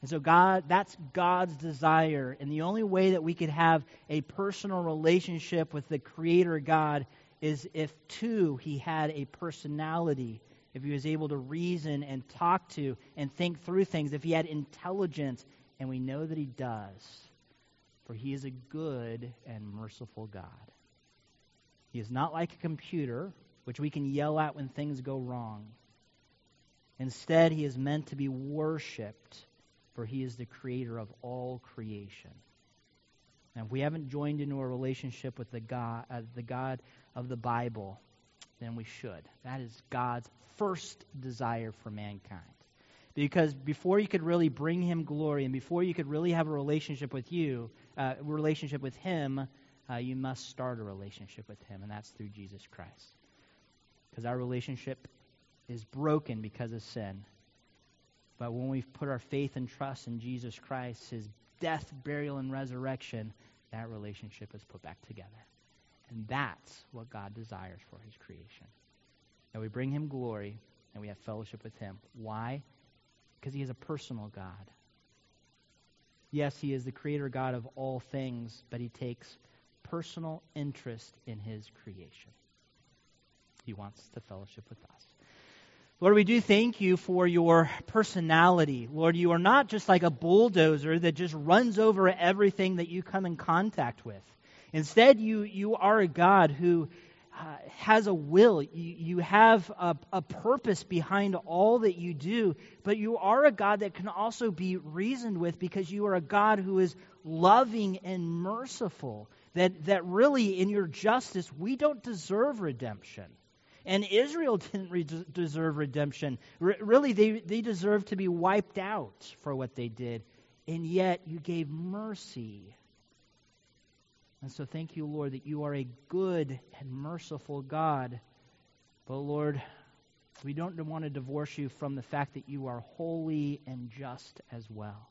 And 0.02 0.10
so 0.10 0.20
God 0.20 0.64
that's 0.68 0.96
God's 1.14 1.56
desire. 1.56 2.38
And 2.40 2.52
the 2.52 2.62
only 2.62 2.84
way 2.84 3.12
that 3.12 3.24
we 3.24 3.34
could 3.34 3.50
have 3.50 3.84
a 4.10 4.22
personal 4.22 4.82
relationship 4.82 5.74
with 5.74 5.88
the 5.90 6.00
creator 6.00 6.60
God 6.60 7.06
is 7.42 7.70
if 7.74 7.94
too 8.08 8.58
he 8.58 8.78
had 8.78 9.12
a 9.12 9.26
personality 9.26 10.42
if 10.74 10.84
he 10.84 10.92
was 10.92 11.06
able 11.06 11.28
to 11.30 11.38
reason 11.38 12.04
and 12.04 12.28
talk 12.30 12.70
to 12.70 12.96
and 13.18 13.34
think 13.34 13.64
through 13.64 13.86
things, 13.86 14.14
if 14.14 14.24
he 14.24 14.32
had 14.32 14.46
intelligence, 14.46 15.46
and 15.80 15.90
we 15.90 16.00
know 16.00 16.26
that 16.26 16.38
he 16.38 16.46
does, 16.46 17.30
for 18.06 18.14
he 18.14 18.34
is 18.34 18.44
a 18.46 18.50
good 18.50 19.34
and 19.46 19.74
merciful 19.74 20.28
God. 20.28 20.44
He 21.92 22.00
is 22.00 22.12
not 22.12 22.34
like 22.34 22.54
a 22.54 22.58
computer, 22.58 23.34
which 23.64 23.80
we 23.80 23.90
can 23.90 24.06
yell 24.06 24.40
at 24.40 24.56
when 24.56 24.70
things 24.70 25.02
go 25.02 25.18
wrong. 25.18 25.66
Instead, 27.00 27.54
he 27.54 27.64
is 27.64 27.78
meant 27.78 28.08
to 28.08 28.16
be 28.16 28.28
worshiped, 28.28 29.46
for 29.94 30.06
he 30.06 30.22
is 30.22 30.36
the 30.36 30.46
creator 30.46 30.98
of 30.98 31.08
all 31.22 31.60
creation. 31.74 32.32
And 33.56 33.66
if 33.66 33.72
we 33.72 33.80
haven't 33.80 34.10
joined 34.10 34.42
into 34.42 34.60
a 34.60 34.68
relationship 34.68 35.40
with 35.40 35.50
the 35.50 35.62
God, 35.62 36.06
uh, 36.12 36.22
the 36.36 36.44
God 36.44 36.82
of 37.16 37.30
the 37.30 37.38
Bible, 37.38 38.00
then 38.60 38.76
we 38.76 38.84
should. 38.84 39.28
That 39.44 39.62
is 39.62 39.82
God's 39.90 40.30
first 40.58 41.04
desire 41.18 41.72
for 41.84 41.90
mankind. 41.90 42.42
Because 43.16 43.54
before 43.54 44.00
you 44.00 44.08
could 44.08 44.24
really 44.24 44.50
bring 44.50 44.82
him 44.82 45.04
glory 45.04 45.44
and 45.44 45.52
before 45.52 45.84
you 45.84 45.94
could 45.94 46.08
really 46.08 46.32
have 46.32 46.48
a 46.48 46.52
relationship 46.52 47.14
with 47.14 47.32
you, 47.32 47.72
uh, 47.98 48.16
relationship 48.22 48.82
with 48.82 48.96
him, 48.98 49.48
uh, 49.90 49.96
you 49.96 50.16
must 50.16 50.48
start 50.50 50.80
a 50.80 50.84
relationship 50.84 51.48
with 51.50 51.62
him, 51.64 51.82
and 51.82 51.92
that's 51.92 52.10
through 52.12 52.30
Jesus 52.30 52.62
Christ. 52.70 53.18
Because 54.10 54.26
our 54.26 54.38
relationship 54.38 55.08
is 55.70 55.86
broken 55.86 56.42
because 56.42 56.74
of 56.74 56.82
sin. 56.82 57.24
But 58.38 58.54
when 58.54 58.70
we've 58.70 58.92
put 58.94 59.10
our 59.10 59.20
faith 59.20 59.56
and 59.56 59.70
trust 59.70 60.08
in 60.08 60.20
Jesus 60.20 60.58
Christ, 60.58 61.10
his 61.10 61.30
death, 61.60 61.94
burial, 62.04 62.38
and 62.38 62.52
resurrection, 62.52 63.34
that 63.72 63.90
relationship 63.90 64.56
is 64.56 64.64
put 64.64 64.82
back 64.82 65.00
together. 65.06 65.30
And 66.10 66.26
that's 66.28 66.86
what 66.92 67.10
God 67.10 67.34
desires 67.36 67.82
for 67.90 68.00
his 68.04 68.16
creation. 68.18 68.66
That 69.54 69.60
we 69.60 69.68
bring 69.68 69.92
him 69.92 70.08
glory 70.08 70.58
and 70.94 71.02
we 71.02 71.08
have 71.08 71.18
fellowship 71.20 71.64
with 71.64 71.78
him. 71.78 72.00
Why? 72.14 72.64
Because 73.40 73.54
he 73.54 73.62
is 73.62 73.70
a 73.70 73.76
personal 73.76 74.32
God. 74.34 74.72
Yes, 76.32 76.58
he 76.60 76.74
is 76.74 76.84
the 76.84 76.92
creator 76.92 77.30
God 77.30 77.54
of 77.56 77.68
all 77.76 78.00
things, 78.00 78.64
but 78.70 78.80
he 78.80 78.90
takes 78.90 79.38
personal 79.84 80.44
interest 80.56 81.16
in 81.26 81.40
his 81.40 81.70
creation. 81.84 82.32
He 83.66 83.74
wants 83.74 84.10
to 84.14 84.20
fellowship 84.20 84.64
with 84.70 84.84
us. 84.86 85.09
Lord, 86.02 86.16
we 86.16 86.24
do 86.24 86.40
thank 86.40 86.80
you 86.80 86.96
for 86.96 87.28
your 87.28 87.70
personality. 87.88 88.88
Lord, 88.90 89.18
you 89.18 89.32
are 89.32 89.40
not 89.40 89.68
just 89.68 89.90
like 89.90 90.04
a 90.04 90.10
bulldozer 90.10 90.98
that 90.98 91.12
just 91.12 91.34
runs 91.34 91.78
over 91.78 92.08
everything 92.08 92.78
that 92.78 92.88
you 92.88 93.04
come 93.04 93.26
in 93.26 93.36
contact 93.36 94.06
with. 94.06 94.24
Instead, 94.72 95.20
you, 95.20 95.42
you 95.42 95.76
are 95.76 96.00
a 96.00 96.08
God 96.08 96.52
who 96.52 96.88
uh, 97.38 97.58
has 97.80 98.08
a 98.08 98.14
will. 98.14 98.62
You, 98.62 98.70
you 98.74 99.18
have 99.18 99.70
a, 99.78 99.98
a 100.14 100.22
purpose 100.22 100.86
behind 100.86 101.36
all 101.36 101.80
that 101.80 101.98
you 101.98 102.14
do, 102.14 102.56
but 102.84 102.96
you 102.96 103.18
are 103.18 103.44
a 103.44 103.52
God 103.52 103.82
that 103.82 103.94
can 103.94 104.08
also 104.08 104.52
be 104.52 104.78
reasoned 104.78 105.38
with 105.38 105.60
because 105.60 105.92
you 105.92 106.06
are 106.06 106.16
a 106.16 106.22
God 106.22 106.60
who 106.60 106.80
is 106.80 106.96
loving 107.26 107.98
and 108.06 108.26
merciful. 108.26 109.30
That, 109.54 109.84
that 109.88 110.06
really, 110.06 110.62
in 110.62 110.70
your 110.70 110.88
justice, 110.88 111.52
we 111.52 111.76
don't 111.76 112.02
deserve 112.02 112.62
redemption. 112.62 113.26
And 113.86 114.06
Israel 114.06 114.58
didn't 114.72 114.90
re- 114.90 115.08
deserve 115.32 115.78
redemption. 115.78 116.38
R- 116.62 116.76
really, 116.80 117.14
they, 117.14 117.40
they 117.40 117.62
deserve 117.62 118.06
to 118.06 118.16
be 118.16 118.28
wiped 118.28 118.78
out 118.78 119.34
for 119.42 119.56
what 119.56 119.76
they 119.76 119.88
did. 119.88 120.24
And 120.68 120.86
yet, 120.86 121.22
you 121.26 121.40
gave 121.40 121.70
mercy 121.70 122.76
and 124.42 124.52
so 124.52 124.66
thank 124.66 124.96
you, 124.96 125.06
Lord, 125.06 125.34
that 125.34 125.46
you 125.46 125.64
are 125.64 125.76
a 125.76 125.88
good 126.08 126.60
and 126.80 126.92
merciful 126.92 127.62
God. 127.62 128.20
But 129.06 129.18
Lord, 129.18 129.62
we 130.44 130.54
don't 130.54 130.80
want 130.86 131.04
to 131.04 131.10
divorce 131.10 131.58
you 131.58 131.68
from 131.68 131.96
the 131.96 132.02
fact 132.02 132.36
that 132.36 132.48
you 132.48 132.68
are 132.68 132.80
holy 132.96 133.60
and 133.68 133.90
just 133.90 134.42
as 134.52 134.70
well. 134.70 135.10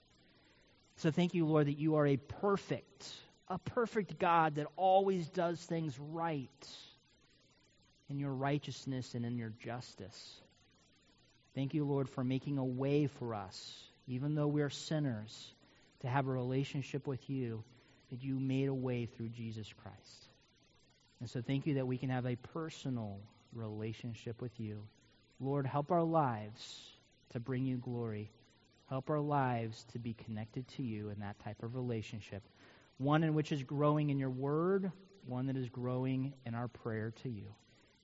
So 0.97 1.11
thank 1.11 1.35
you, 1.35 1.47
Lord, 1.47 1.67
that 1.67 1.79
you 1.79 1.97
are 1.97 2.07
a 2.07 2.17
perfect, 2.17 3.13
a 3.49 3.59
perfect 3.59 4.19
God 4.19 4.55
that 4.55 4.67
always 4.77 5.29
does 5.29 5.61
things 5.61 5.99
right 5.99 6.69
in 8.11 8.19
your 8.19 8.33
righteousness 8.33 9.15
and 9.15 9.25
in 9.25 9.37
your 9.37 9.53
justice. 9.63 10.41
Thank 11.55 11.75
you, 11.75 11.85
Lord, 11.85 12.09
for 12.09 12.25
making 12.25 12.59
a 12.59 12.65
way 12.65 13.07
for 13.07 13.35
us, 13.35 13.83
even 14.07 14.35
though 14.35 14.47
we're 14.47 14.71
sinners, 14.71 15.53
to 16.01 16.09
have 16.09 16.27
a 16.27 16.31
relationship 16.31 17.07
with 17.07 17.29
you 17.29 17.65
that 18.11 18.23
you 18.23 18.39
made 18.39 18.69
a 18.69 18.75
way 18.75 19.07
through 19.07 19.29
Jesus 19.31 19.71
Christ. 19.83 20.29
And 21.21 21.29
so 21.29 21.43
thank 21.43 21.67
you 21.67 21.75
that 21.75 21.87
we 21.87 21.99
can 21.99 22.11
have 22.11 22.27
a 22.27 22.37
personal 22.37 23.19
relationship 23.53 24.41
with 24.41 24.59
you. 24.61 24.85
Lord, 25.41 25.67
help 25.67 25.91
our 25.91 26.05
lives 26.05 26.81
to 27.31 27.41
bring 27.41 27.67
you 27.67 27.77
glory. 27.77 28.31
Help 28.89 29.11
our 29.11 29.21
lives 29.21 29.85
to 29.93 29.99
be 29.99 30.15
connected 30.15 30.67
to 30.77 30.83
you 30.83 31.11
in 31.11 31.21
that 31.21 31.39
type 31.41 31.63
of 31.63 31.75
relationship. 31.75 32.43
One 32.97 33.23
in 33.23 33.35
which 33.35 33.53
is 33.53 33.63
growing 33.63 34.11
in 34.11 34.19
your 34.19 34.31
word, 34.31 34.91
one 35.27 35.47
that 35.47 35.57
is 35.57 35.69
growing 35.69 36.33
in 36.47 36.55
our 36.55 36.69
prayer 36.69 37.13
to 37.23 37.29
you. 37.29 37.49